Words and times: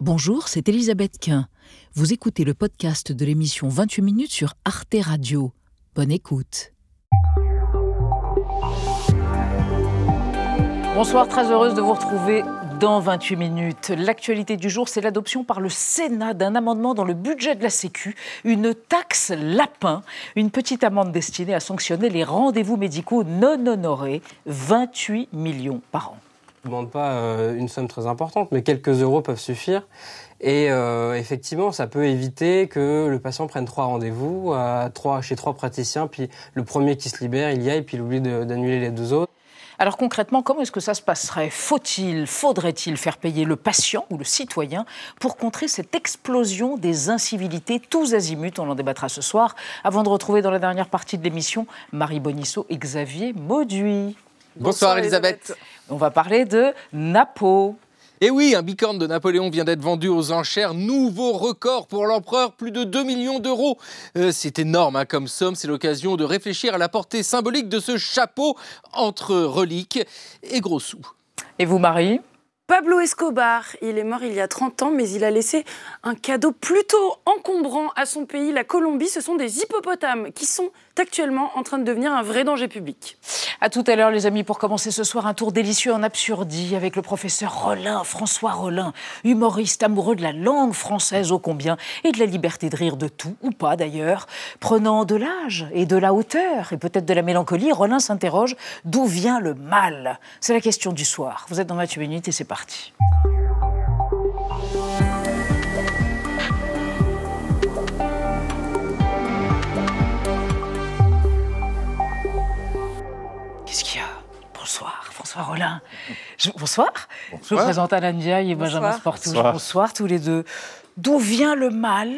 Bonjour, 0.00 0.46
c'est 0.46 0.68
Elisabeth 0.68 1.18
Quint. 1.18 1.48
Vous 1.94 2.12
écoutez 2.12 2.44
le 2.44 2.54
podcast 2.54 3.10
de 3.10 3.24
l'émission 3.24 3.68
28 3.68 4.02
minutes 4.02 4.30
sur 4.30 4.54
Arte 4.64 4.94
Radio. 5.00 5.52
Bonne 5.96 6.12
écoute. 6.12 6.72
Bonsoir, 10.94 11.26
très 11.26 11.50
heureuse 11.50 11.74
de 11.74 11.80
vous 11.80 11.94
retrouver 11.94 12.44
dans 12.78 13.00
28 13.00 13.34
minutes. 13.34 13.88
L'actualité 13.88 14.56
du 14.56 14.70
jour, 14.70 14.88
c'est 14.88 15.00
l'adoption 15.00 15.42
par 15.42 15.60
le 15.60 15.68
Sénat 15.68 16.32
d'un 16.32 16.54
amendement 16.54 16.94
dans 16.94 17.04
le 17.04 17.14
budget 17.14 17.56
de 17.56 17.64
la 17.64 17.70
Sécu, 17.70 18.14
une 18.44 18.76
taxe 18.76 19.32
lapin, 19.36 20.04
une 20.36 20.52
petite 20.52 20.84
amende 20.84 21.10
destinée 21.10 21.54
à 21.54 21.60
sanctionner 21.60 22.08
les 22.08 22.22
rendez-vous 22.22 22.76
médicaux 22.76 23.24
non 23.24 23.66
honorés, 23.66 24.22
28 24.46 25.30
millions 25.32 25.82
par 25.90 26.12
an. 26.12 26.18
Demande 26.68 26.90
pas 26.90 27.12
euh, 27.12 27.56
une 27.56 27.68
somme 27.68 27.88
très 27.88 28.06
importante, 28.06 28.52
mais 28.52 28.62
quelques 28.62 29.02
euros 29.02 29.22
peuvent 29.22 29.40
suffire. 29.40 29.86
Et 30.40 30.70
euh, 30.70 31.14
effectivement, 31.14 31.72
ça 31.72 31.86
peut 31.86 32.04
éviter 32.06 32.68
que 32.68 33.08
le 33.08 33.18
patient 33.18 33.46
prenne 33.46 33.64
trois 33.64 33.86
rendez-vous 33.86 34.54
trois, 34.94 35.20
chez 35.22 35.34
trois 35.34 35.54
praticiens, 35.54 36.06
puis 36.06 36.28
le 36.54 36.64
premier 36.64 36.96
qui 36.96 37.08
se 37.08 37.24
libère, 37.24 37.50
il 37.50 37.62
y 37.62 37.70
a, 37.70 37.74
et 37.74 37.82
puis 37.82 37.96
il 37.96 38.02
oublie 38.02 38.20
d'annuler 38.20 38.78
les 38.78 38.90
deux 38.90 39.12
autres. 39.12 39.32
Alors 39.80 39.96
concrètement, 39.96 40.42
comment 40.42 40.62
est-ce 40.62 40.72
que 40.72 40.80
ça 40.80 40.92
se 40.92 41.02
passerait? 41.02 41.50
Faut-il, 41.50 42.26
faudrait-il 42.26 42.96
faire 42.96 43.16
payer 43.16 43.44
le 43.44 43.54
patient 43.54 44.06
ou 44.10 44.18
le 44.18 44.24
citoyen 44.24 44.84
pour 45.20 45.36
contrer 45.36 45.68
cette 45.68 45.94
explosion 45.94 46.76
des 46.76 47.10
incivilités 47.10 47.78
tous 47.80 48.12
azimuts? 48.12 48.58
On 48.58 48.68
en 48.68 48.74
débattra 48.74 49.08
ce 49.08 49.22
soir, 49.22 49.54
avant 49.84 50.02
de 50.02 50.08
retrouver 50.08 50.42
dans 50.42 50.50
la 50.50 50.58
dernière 50.58 50.88
partie 50.88 51.16
de 51.16 51.22
l'émission 51.22 51.66
Marie 51.92 52.18
Bonisseau 52.20 52.66
et 52.68 52.76
Xavier 52.76 53.32
Mauduit. 53.32 54.16
Bonsoir, 54.56 54.98
Elisabeth. 54.98 55.56
On 55.90 55.96
va 55.96 56.10
parler 56.10 56.44
de 56.44 56.72
Napo. 56.92 57.76
Et 58.20 58.26
eh 58.26 58.30
oui, 58.30 58.54
un 58.56 58.62
bicorne 58.62 58.98
de 58.98 59.06
Napoléon 59.06 59.48
vient 59.48 59.64
d'être 59.64 59.80
vendu 59.80 60.08
aux 60.08 60.32
enchères. 60.32 60.74
Nouveau 60.74 61.32
record 61.32 61.86
pour 61.86 62.04
l'empereur, 62.04 62.52
plus 62.52 62.72
de 62.72 62.84
2 62.84 63.04
millions 63.04 63.38
d'euros. 63.38 63.78
Euh, 64.16 64.32
c'est 64.32 64.58
énorme 64.58 64.96
hein, 64.96 65.04
comme 65.04 65.28
somme. 65.28 65.54
C'est 65.54 65.68
l'occasion 65.68 66.16
de 66.16 66.24
réfléchir 66.24 66.74
à 66.74 66.78
la 66.78 66.88
portée 66.88 67.22
symbolique 67.22 67.68
de 67.68 67.78
ce 67.78 67.96
chapeau 67.96 68.56
entre 68.92 69.36
reliques 69.36 70.00
et 70.42 70.60
gros 70.60 70.80
sous. 70.80 71.00
Et 71.58 71.64
vous, 71.64 71.78
Marie? 71.78 72.20
Pablo 72.68 73.00
Escobar, 73.00 73.64
il 73.80 73.96
est 73.96 74.04
mort 74.04 74.22
il 74.22 74.34
y 74.34 74.40
a 74.40 74.46
30 74.46 74.82
ans, 74.82 74.90
mais 74.90 75.08
il 75.08 75.24
a 75.24 75.30
laissé 75.30 75.64
un 76.02 76.14
cadeau 76.14 76.52
plutôt 76.52 77.14
encombrant 77.24 77.88
à 77.96 78.04
son 78.04 78.26
pays, 78.26 78.52
la 78.52 78.62
Colombie. 78.62 79.08
Ce 79.08 79.22
sont 79.22 79.36
des 79.36 79.60
hippopotames 79.60 80.32
qui 80.32 80.44
sont 80.44 80.70
actuellement 80.98 81.50
en 81.56 81.62
train 81.62 81.78
de 81.78 81.84
devenir 81.84 82.12
un 82.12 82.22
vrai 82.22 82.44
danger 82.44 82.68
public. 82.68 83.16
À 83.60 83.70
tout 83.70 83.82
à 83.88 83.96
l'heure, 83.96 84.12
les 84.12 84.26
amis, 84.26 84.44
pour 84.44 84.56
commencer 84.56 84.92
ce 84.92 85.02
soir, 85.02 85.26
un 85.26 85.34
tour 85.34 85.50
délicieux 85.50 85.92
en 85.92 86.04
absurdie 86.04 86.76
avec 86.76 86.94
le 86.94 87.02
professeur 87.02 87.64
Rollin, 87.64 88.04
François 88.04 88.52
Rollin, 88.52 88.92
humoriste 89.24 89.82
amoureux 89.82 90.14
de 90.14 90.22
la 90.22 90.32
langue 90.32 90.74
française 90.74 91.32
ô 91.32 91.40
combien 91.40 91.76
et 92.04 92.12
de 92.12 92.20
la 92.20 92.26
liberté 92.26 92.70
de 92.70 92.76
rire 92.76 92.96
de 92.96 93.08
tout, 93.08 93.34
ou 93.42 93.50
pas 93.50 93.74
d'ailleurs. 93.74 94.28
Prenant 94.60 95.04
de 95.04 95.16
l'âge 95.16 95.66
et 95.72 95.86
de 95.86 95.96
la 95.96 96.14
hauteur 96.14 96.72
et 96.72 96.76
peut-être 96.76 97.04
de 97.04 97.14
la 97.14 97.22
mélancolie, 97.22 97.72
Rollin 97.72 97.98
s'interroge 97.98 98.54
d'où 98.84 99.06
vient 99.06 99.40
le 99.40 99.54
mal? 99.54 100.20
C'est 100.40 100.54
la 100.54 100.60
question 100.60 100.92
du 100.92 101.04
soir. 101.04 101.46
Vous 101.48 101.58
êtes 101.58 101.66
dans 101.66 101.74
28 101.74 101.98
minutes 101.98 102.28
et 102.28 102.32
c'est 102.32 102.44
parti. 102.44 102.92
Bonsoir, 115.38 115.44
François 115.44 115.44
Rollin. 115.44 115.80
bonsoir. 116.58 116.92
Je 117.30 117.54
vous 117.54 117.62
présente 117.62 117.92
Alain 117.92 118.12
Diaye 118.12 118.50
et 118.50 118.54
Benjamin 118.54 118.92
Sportouche. 118.92 119.34
Bonsoir. 119.34 119.92
tous 119.92 120.06
les 120.06 120.18
deux. 120.18 120.44
D'où 120.96 121.18
vient 121.18 121.54
le 121.54 121.70
mal 121.70 122.08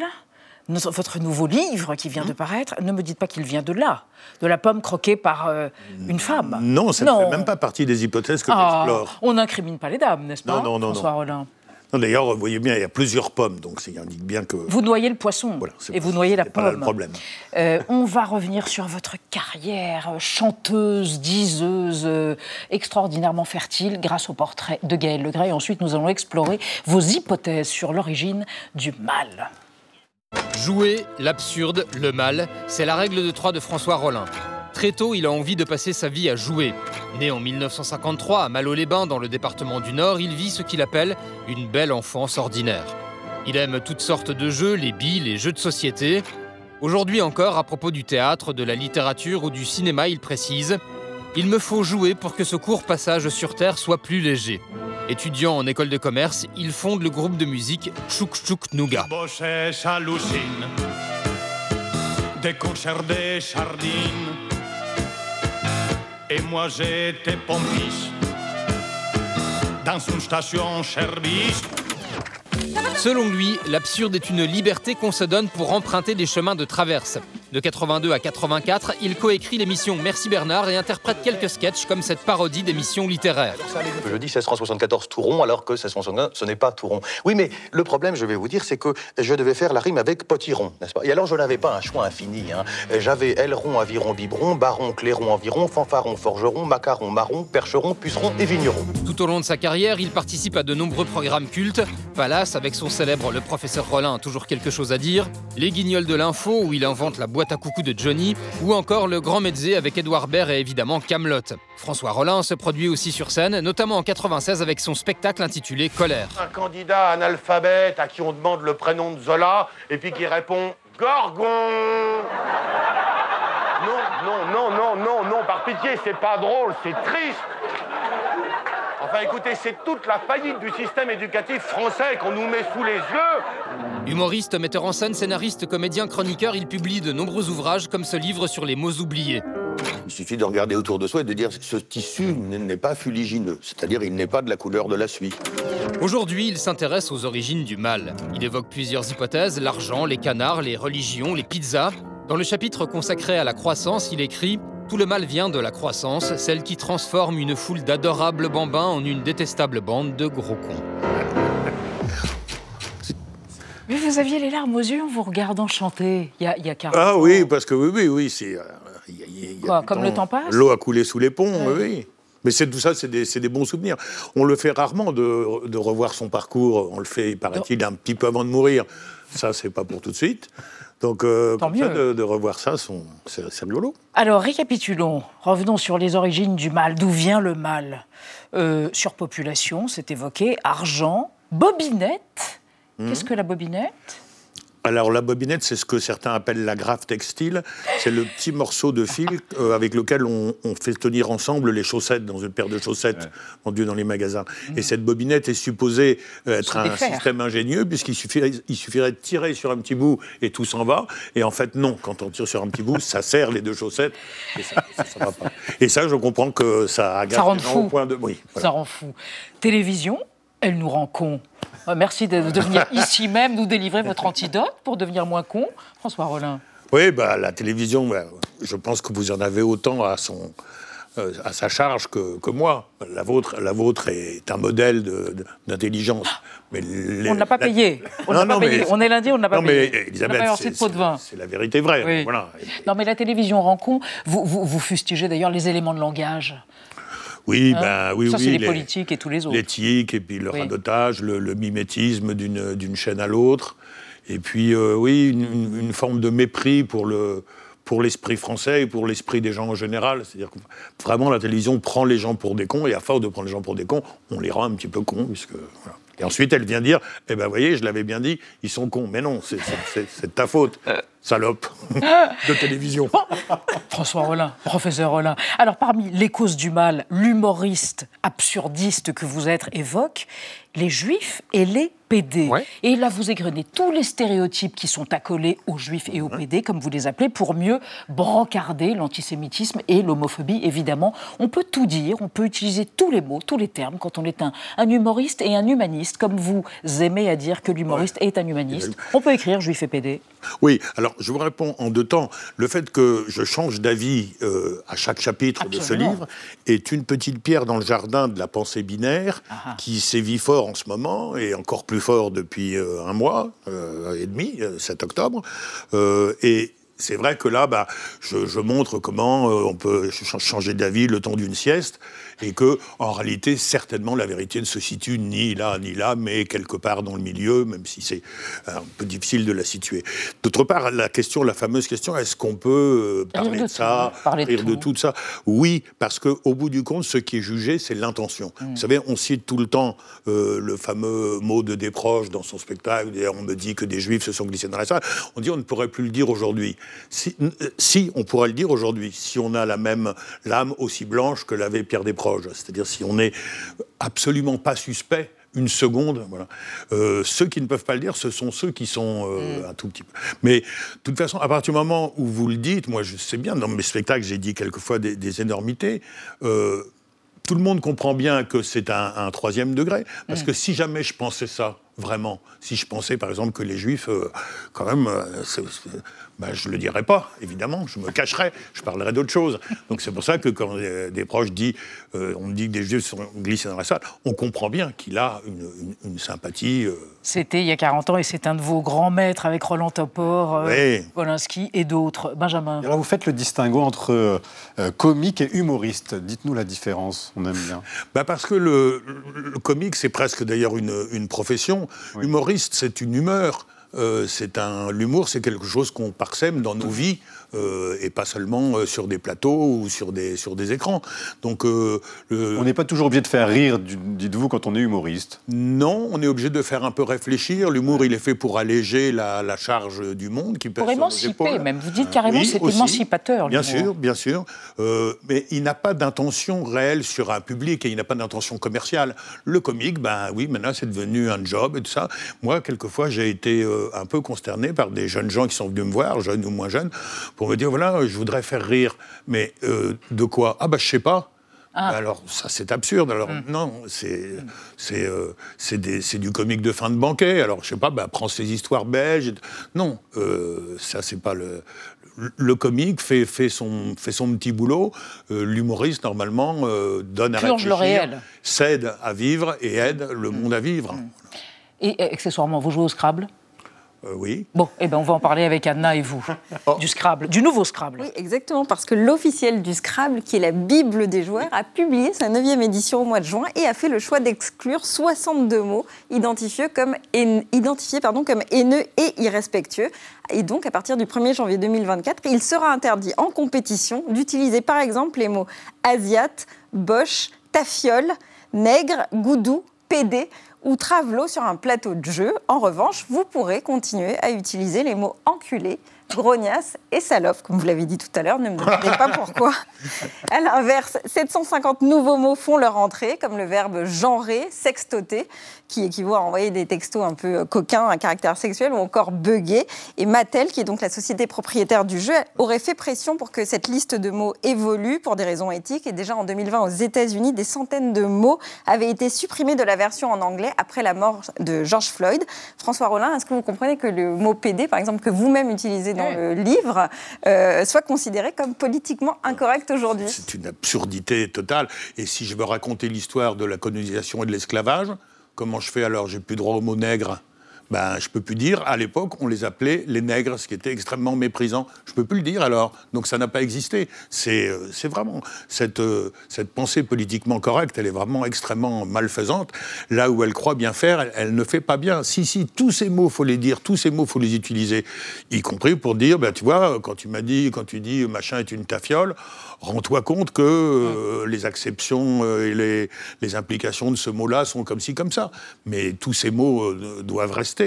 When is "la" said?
4.46-4.56, 16.36-16.44, 32.84-32.94, 48.62-48.74, 89.72-89.80, 107.18-107.26, 130.06-130.18, 144.50-144.56, 144.96-145.08, 153.44-153.54, 155.60-155.70, 193.34-193.42, 195.12-195.20, 196.64-196.74, 227.36-227.52, 233.14-233.22, 233.60-233.72, 237.58-237.66, 241.36-241.46, 243.04-243.14, 261.28-261.40, 308.38-308.48, 324.16-324.26, 329.52-329.64, 330.90-331.08, 331.42-331.54, 344.78-344.84, 349.66-349.76, 383.76-383.84, 396.54-396.64, 419.12-419.42, 419.42-419.56, 470.40-470.52, 510.80-510.90, 519.62-519.76, 520.82-520.94, 533.44-533.56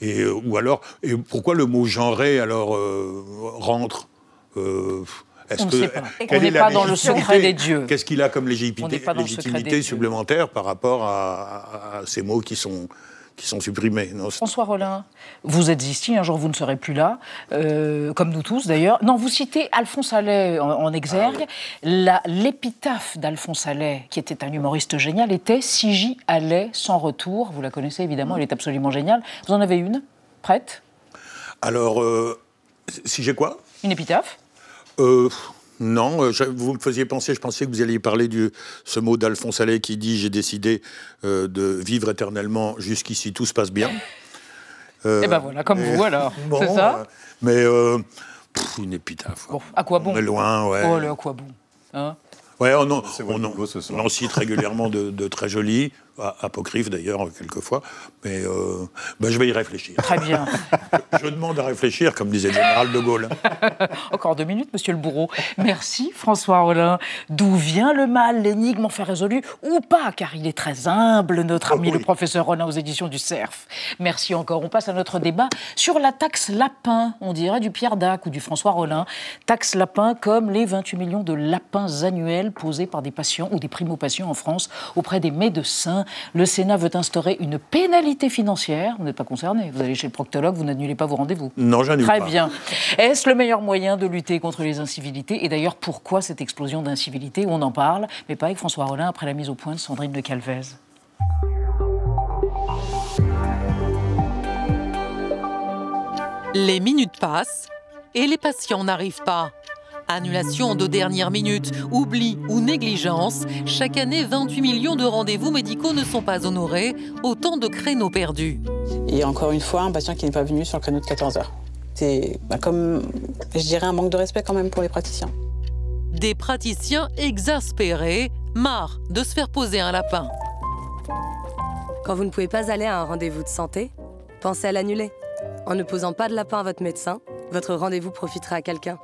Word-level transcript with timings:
Et, 0.00 0.20
euh, 0.20 0.32
ou 0.44 0.56
alors, 0.56 0.80
et 1.02 1.16
pourquoi 1.16 1.54
le 1.54 1.66
mot 1.66 1.84
genré 1.86 2.40
alors 2.40 2.74
euh, 2.76 3.22
rentre 3.58 4.08
euh, 4.56 5.02
est-ce 5.50 5.62
On 5.64 5.68
que- 5.68 5.90
On 6.30 6.40
n'est 6.40 6.50
pas 6.52 6.70
dans 6.70 6.84
le 6.84 6.96
secret 6.96 7.40
des 7.40 7.52
dieux. 7.52 7.84
Qu'est-ce 7.86 8.04
qu'il 8.04 8.22
a 8.22 8.28
comme 8.28 8.48
légitimité, 8.48 8.98
légitimité 9.22 9.82
supplémentaire 9.82 10.48
par 10.48 10.64
rapport 10.64 11.04
à, 11.04 11.34
à- 11.94 11.98
à 11.98 12.06
ces 12.06 12.22
mots 12.22 12.40
qui 12.40 12.56
sont, 12.56 12.88
qui 13.36 13.46
sont 13.48 13.60
supprimés 13.60 14.10
non, 14.14 14.30
François 14.30 14.64
Rollin, 14.64 15.04
vous 15.42 15.70
êtes 15.70 15.82
ici, 15.84 16.16
un 16.16 16.22
jour 16.22 16.36
vous 16.38 16.48
ne 16.48 16.52
serez 16.54 16.76
plus 16.76 16.94
là, 16.94 17.18
euh, 17.52 18.12
comme 18.12 18.30
nous 18.30 18.42
tous 18.42 18.66
d'ailleurs. 18.66 18.98
Non, 19.02 19.16
vous 19.16 19.28
citez 19.28 19.68
Alphonse 19.72 20.12
Allais 20.12 20.58
en, 20.58 20.70
en 20.70 20.92
exergue. 20.92 21.46
La- 21.82 22.22
L'épitaphe 22.26 23.18
d'Alphonse 23.18 23.66
Allais, 23.66 24.06
qui 24.10 24.18
était 24.18 24.44
un 24.44 24.52
humoriste 24.52 24.98
génial, 24.98 25.32
était 25.32 25.60
Si 25.60 25.94
j'y 25.94 26.16
allais 26.26 26.70
sans 26.72 26.98
retour. 26.98 27.50
Vous 27.52 27.62
la 27.62 27.70
connaissez 27.70 28.02
évidemment, 28.02 28.36
elle 28.36 28.42
est 28.42 28.52
absolument 28.52 28.90
géniale. 28.90 29.22
Vous 29.46 29.54
en 29.54 29.60
avez 29.60 29.76
une 29.76 30.02
Prête? 30.42 30.82
Alors, 31.62 32.02
euh, 32.02 32.40
si 33.04 33.22
j'ai 33.22 33.34
quoi? 33.34 33.58
Une 33.84 33.92
épitaphe? 33.92 34.38
Euh, 34.98 35.28
non, 35.82 36.22
euh, 36.22 36.32
je- 36.32 36.44
vous 36.44 36.74
me 36.74 36.78
faisiez 36.78 37.04
penser, 37.04 37.34
je 37.34 37.40
pensais 37.40 37.66
que 37.66 37.70
vous 37.70 37.82
alliez 37.82 37.98
parler 37.98 38.28
de 38.28 38.52
ce 38.84 39.00
mot 39.00 39.16
d'Alphonse 39.16 39.60
Allais 39.60 39.80
qui 39.80 39.96
dit 39.96 40.18
J'ai 40.18 40.30
décidé 40.30 40.80
euh, 41.24 41.48
de 41.48 41.62
vivre 41.84 42.10
éternellement, 42.10 42.74
jusqu'ici 42.78 43.32
tout 43.32 43.44
se 43.46 43.52
passe 43.52 43.70
bien. 43.72 43.90
Euh, 45.04 45.20
Eh 45.24 45.26
ben 45.28 45.38
voilà, 45.40 45.64
comme 45.64 45.80
et- 45.80 45.94
vous 45.96 46.02
alors. 46.04 46.32
bon, 46.48 46.60
C'est 46.60 46.74
ça 46.74 46.98
euh, 47.00 47.04
Mais 47.42 47.56
euh, 47.56 47.98
pff, 48.52 48.78
une 48.78 48.92
épitaphe. 48.92 49.46
Bon, 49.50 49.60
à 49.74 49.84
quoi 49.84 49.98
bon? 49.98 50.12
On 50.12 50.16
est 50.16 50.22
loin, 50.22 50.68
ouais. 50.68 50.82
Oh, 50.86 50.98
le 50.98 51.10
à 51.10 51.14
quoi 51.16 51.32
bon? 51.32 51.46
Hein? 51.92 52.16
Ouais, 52.60 52.74
on 52.76 52.88
en, 52.92 53.02
C'est 53.04 53.24
votre 53.24 53.40
on 53.40 53.44
en- 53.44 54.04
on 54.04 54.08
cite 54.08 54.32
régulièrement 54.32 54.88
de, 54.88 55.10
de 55.10 55.26
très 55.28 55.48
jolis, 55.48 55.90
a- 56.18 56.36
apocryphes 56.42 56.90
d'ailleurs, 56.90 57.26
quelquefois. 57.36 57.82
Mais 58.24 58.42
euh, 58.44 58.86
ben, 59.20 59.30
je 59.30 59.38
vais 59.38 59.48
y 59.48 59.52
réfléchir. 59.52 59.96
Très 59.96 60.18
bien. 60.18 60.44
Je 61.22 61.28
demande 61.28 61.58
à 61.58 61.64
réfléchir, 61.64 62.14
comme 62.14 62.30
disait 62.30 62.48
le 62.48 62.54
général 62.54 62.90
de 62.92 62.98
Gaulle. 62.98 63.28
Encore 64.12 64.34
deux 64.36 64.44
minutes, 64.44 64.70
monsieur 64.72 64.92
le 64.92 64.98
bourreau. 64.98 65.30
Merci, 65.58 66.10
François 66.14 66.60
Rollin. 66.60 66.98
D'où 67.28 67.54
vient 67.54 67.92
le 67.92 68.06
mal 68.06 68.42
L'énigme 68.42 68.84
enfin 68.86 69.04
résolue 69.04 69.42
ou 69.62 69.80
pas 69.80 70.10
Car 70.12 70.34
il 70.34 70.46
est 70.46 70.56
très 70.56 70.88
humble, 70.88 71.42
notre 71.42 71.72
ami 71.72 71.88
Oh 71.88 71.92
oui. 71.92 71.98
le 71.98 72.04
professeur 72.04 72.46
Rollin 72.46 72.66
aux 72.66 72.70
éditions 72.70 73.08
du 73.08 73.18
CERF. 73.18 73.66
Merci 73.98 74.34
encore. 74.34 74.62
On 74.62 74.68
passe 74.68 74.88
à 74.88 74.92
notre 74.92 75.18
débat 75.18 75.48
sur 75.76 75.98
la 75.98 76.12
taxe 76.12 76.48
lapin, 76.48 77.14
on 77.20 77.32
dirait 77.32 77.60
du 77.60 77.70
Pierre 77.70 77.96
Dac 77.96 78.26
ou 78.26 78.30
du 78.30 78.40
François 78.40 78.70
Rollin. 78.72 79.04
Taxe 79.46 79.74
lapin 79.74 80.14
comme 80.14 80.50
les 80.50 80.64
28 80.64 80.96
millions 80.96 81.22
de 81.22 81.32
lapins 81.34 82.02
annuels 82.02 82.52
posés 82.52 82.86
par 82.86 83.02
des 83.02 83.10
patients 83.10 83.48
ou 83.52 83.58
des 83.58 83.68
primo-patients 83.68 84.28
en 84.28 84.34
France 84.34 84.68
auprès 84.96 85.20
des 85.20 85.30
médecins. 85.30 86.01
Le 86.34 86.46
Sénat 86.46 86.76
veut 86.76 86.90
instaurer 86.94 87.36
une 87.40 87.58
pénalité 87.58 88.28
financière. 88.28 88.94
Vous 88.98 89.04
n'êtes 89.04 89.16
pas 89.16 89.24
concerné. 89.24 89.70
Vous 89.72 89.80
allez 89.80 89.94
chez 89.94 90.06
le 90.06 90.12
proctologue, 90.12 90.54
vous 90.54 90.64
n'annulez 90.64 90.94
pas 90.94 91.06
vos 91.06 91.16
rendez-vous. 91.16 91.52
Non, 91.56 91.82
j'annule 91.82 92.06
Très 92.06 92.18
pas. 92.20 92.26
bien. 92.26 92.50
Est-ce 92.98 93.28
le 93.28 93.34
meilleur 93.34 93.60
moyen 93.62 93.96
de 93.96 94.06
lutter 94.06 94.40
contre 94.40 94.62
les 94.62 94.78
incivilités? 94.80 95.44
Et 95.44 95.48
d'ailleurs, 95.48 95.76
pourquoi 95.76 96.20
cette 96.22 96.40
explosion 96.40 96.82
d'incivilité? 96.82 97.44
On 97.48 97.62
en 97.62 97.72
parle, 97.72 98.06
mais 98.28 98.36
pas 98.36 98.46
avec 98.46 98.58
François 98.58 98.84
Rollin 98.84 99.08
après 99.08 99.26
la 99.26 99.34
mise 99.34 99.48
au 99.48 99.54
point 99.54 99.74
de 99.74 99.78
Sandrine 99.78 100.12
de 100.12 100.20
Calvez. 100.20 100.60
Les 106.54 106.80
minutes 106.80 107.18
passent 107.18 107.68
et 108.14 108.26
les 108.26 108.36
patients 108.36 108.84
n'arrivent 108.84 109.22
pas. 109.24 109.50
Annulation 110.08 110.74
de 110.74 110.86
dernière 110.86 111.30
minute, 111.30 111.72
oubli 111.90 112.38
ou 112.48 112.60
négligence, 112.60 113.44
chaque 113.66 113.96
année 113.96 114.24
28 114.24 114.60
millions 114.60 114.96
de 114.96 115.04
rendez-vous 115.04 115.50
médicaux 115.50 115.92
ne 115.92 116.04
sont 116.04 116.22
pas 116.22 116.46
honorés, 116.46 116.94
autant 117.22 117.56
de 117.56 117.66
créneaux 117.66 118.10
perdus. 118.10 118.60
Et 119.08 119.24
encore 119.24 119.52
une 119.52 119.60
fois, 119.60 119.82
un 119.82 119.92
patient 119.92 120.14
qui 120.14 120.24
n'est 120.24 120.30
pas 120.30 120.42
venu 120.42 120.64
sur 120.64 120.78
le 120.78 120.82
créneau 120.82 121.00
de 121.00 121.06
14 121.06 121.36
heures. 121.38 121.52
C'est 121.94 122.38
bah, 122.48 122.58
comme, 122.58 123.02
je 123.54 123.60
dirais, 123.60 123.86
un 123.86 123.92
manque 123.92 124.10
de 124.10 124.16
respect 124.16 124.42
quand 124.42 124.54
même 124.54 124.70
pour 124.70 124.82
les 124.82 124.88
praticiens. 124.88 125.30
Des 126.12 126.34
praticiens 126.34 127.08
exaspérés, 127.16 128.30
marre 128.54 128.98
de 129.10 129.22
se 129.22 129.34
faire 129.34 129.48
poser 129.48 129.80
un 129.80 129.92
lapin. 129.92 130.28
Quand 132.04 132.14
vous 132.14 132.24
ne 132.24 132.30
pouvez 132.30 132.48
pas 132.48 132.70
aller 132.70 132.84
à 132.84 133.00
un 133.00 133.04
rendez-vous 133.04 133.42
de 133.42 133.48
santé, 133.48 133.90
pensez 134.40 134.66
à 134.66 134.72
l'annuler. 134.72 135.10
En 135.66 135.74
ne 135.74 135.82
posant 135.82 136.12
pas 136.12 136.28
de 136.28 136.34
lapin 136.34 136.58
à 136.58 136.62
votre 136.64 136.82
médecin, 136.82 137.20
votre 137.52 137.74
rendez-vous 137.74 138.10
profitera 138.10 138.56
à 138.56 138.62
quelqu'un. 138.62 138.98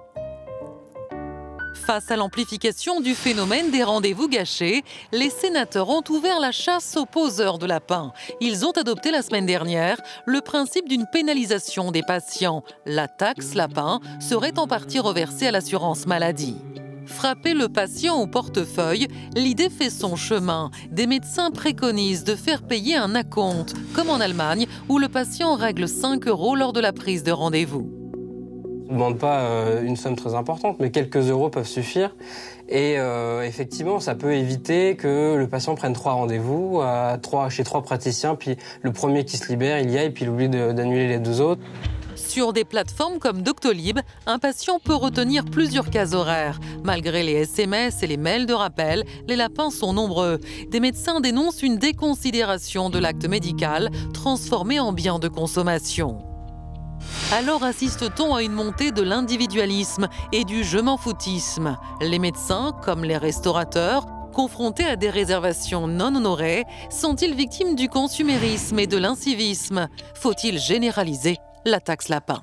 Face 1.87 2.11
à 2.11 2.17
l'amplification 2.17 3.01
du 3.01 3.15
phénomène 3.15 3.71
des 3.71 3.83
rendez-vous 3.83 4.29
gâchés, 4.29 4.85
les 5.13 5.31
sénateurs 5.31 5.89
ont 5.89 6.03
ouvert 6.11 6.39
la 6.39 6.53
chasse 6.53 6.97
aux 6.99 7.07
poseurs 7.07 7.59
de 7.59 7.65
lapins. 7.65 8.13
Ils 8.41 8.67
ont 8.67 8.73
adopté 8.73 9.11
la 9.11 9.23
semaine 9.23 9.47
dernière 9.47 9.99
le 10.27 10.43
principe 10.43 10.87
d'une 10.89 11.07
pénalisation 11.11 11.91
des 11.91 12.03
patients. 12.03 12.63
La 12.85 13.09
taxe 13.09 13.55
lapin 13.55 14.01
serait 14.21 14.59
en 14.59 14.67
partie 14.67 14.99
reversée 14.99 15.47
à 15.47 15.51
l'assurance 15.51 16.07
maladie. 16.07 16.57
Frapper 17.07 17.55
le 17.55 17.71
patient 17.71 18.21
au 18.21 18.27
portefeuille, 18.27 19.09
l'idée 19.35 19.71
fait 19.71 19.91
son 19.91 20.15
chemin. 20.15 20.71
Des 20.91 21.07
médecins 21.07 21.51
préconisent 21.51 22.25
de 22.25 22.37
faire 22.37 22.63
payer 22.63 22.97
un 22.97 23.15
acompte, 23.15 23.75
comme 23.95 24.11
en 24.11 24.21
Allemagne, 24.21 24.67
où 24.91 24.99
le 24.99 25.09
patient 25.09 25.55
règle 25.55 25.89
5 25.89 26.27
euros 26.29 26.55
lors 26.55 26.75
de 26.75 26.81
la 26.81 26.93
prise 26.93 27.23
de 27.23 27.33
rendez-vous. 27.33 27.98
Ne 28.89 28.95
demande 28.95 29.19
pas 29.19 29.41
euh, 29.41 29.83
une 29.83 29.97
somme 29.97 30.17
très 30.17 30.35
importante, 30.35 30.77
mais 30.81 30.91
quelques 30.91 31.29
euros 31.29 31.51
peuvent 31.51 31.67
suffire. 31.67 32.17
Et 32.69 32.95
euh, 32.99 33.43
effectivement, 33.43 34.01
ça 34.01 34.15
peut 34.15 34.35
éviter 34.35 34.97
que 34.97 35.35
le 35.37 35.47
patient 35.47 35.75
prenne 35.75 35.93
trois 35.93 36.13
rendez-vous 36.13 36.83
trois, 37.23 37.49
chez 37.49 37.65
trois 37.65 37.83
praticiens, 37.83 38.35
puis 38.35 38.57
le 38.83 38.93
premier 38.93 39.25
qui 39.25 39.37
se 39.37 39.49
libère, 39.49 39.79
il 39.81 39.91
y 39.91 39.99
aille, 39.99 40.11
puis 40.11 40.25
il 40.25 40.31
oublie 40.31 40.49
d'annuler 40.49 41.09
les 41.09 41.19
deux 41.19 41.41
autres. 41.41 41.63
Sur 42.19 42.53
des 42.53 42.65
plateformes 42.65 43.19
comme 43.19 43.43
Doctolib, 43.43 44.01
un 44.27 44.39
patient 44.39 44.81
peut 44.83 44.95
retenir 44.95 45.45
plusieurs 45.45 45.89
cases 45.89 46.15
horaires. 46.15 46.59
Malgré 46.85 47.23
les 47.23 47.33
SMS 47.33 48.03
et 48.03 48.07
les 48.07 48.17
mails 48.17 48.45
de 48.45 48.53
rappel, 48.53 49.05
les 49.29 49.37
lapins 49.37 49.71
sont 49.71 49.93
nombreux. 49.93 50.39
Des 50.69 50.81
médecins 50.81 51.21
dénoncent 51.21 51.63
une 51.63 51.79
déconsidération 51.79 52.91
de 52.91 52.99
l'acte 52.99 53.27
médical 53.27 53.91
transformé 54.13 54.81
en 54.81 54.93
bien 54.93 55.19
de 55.19 55.29
consommation. 55.29 56.19
Alors 57.33 57.63
assiste-t-on 57.63 58.35
à 58.35 58.43
une 58.43 58.53
montée 58.53 58.91
de 58.91 59.03
l'individualisme 59.03 60.09
et 60.33 60.45
du 60.45 60.65
je 60.65 60.79
m'en 60.79 60.97
foutisme? 60.97 61.77
Les 62.01 62.19
médecins, 62.19 62.73
comme 62.85 63.05
les 63.05 63.17
restaurateurs, 63.17 64.07
confrontés 64.33 64.85
à 64.85 64.97
des 64.97 65.11
réservations 65.11 65.87
non 65.87 66.15
honorées, 66.15 66.65
sont-ils 66.91 67.35
victimes 67.35 67.75
du 67.75 67.89
consumérisme 67.89 68.79
et 68.79 68.87
de 68.87 68.97
l'incivisme? 68.97 69.89
Faut-il 70.15 70.59
généraliser? 70.59 71.37
La 71.65 71.81
taxe 71.81 72.09
lapin 72.09 72.43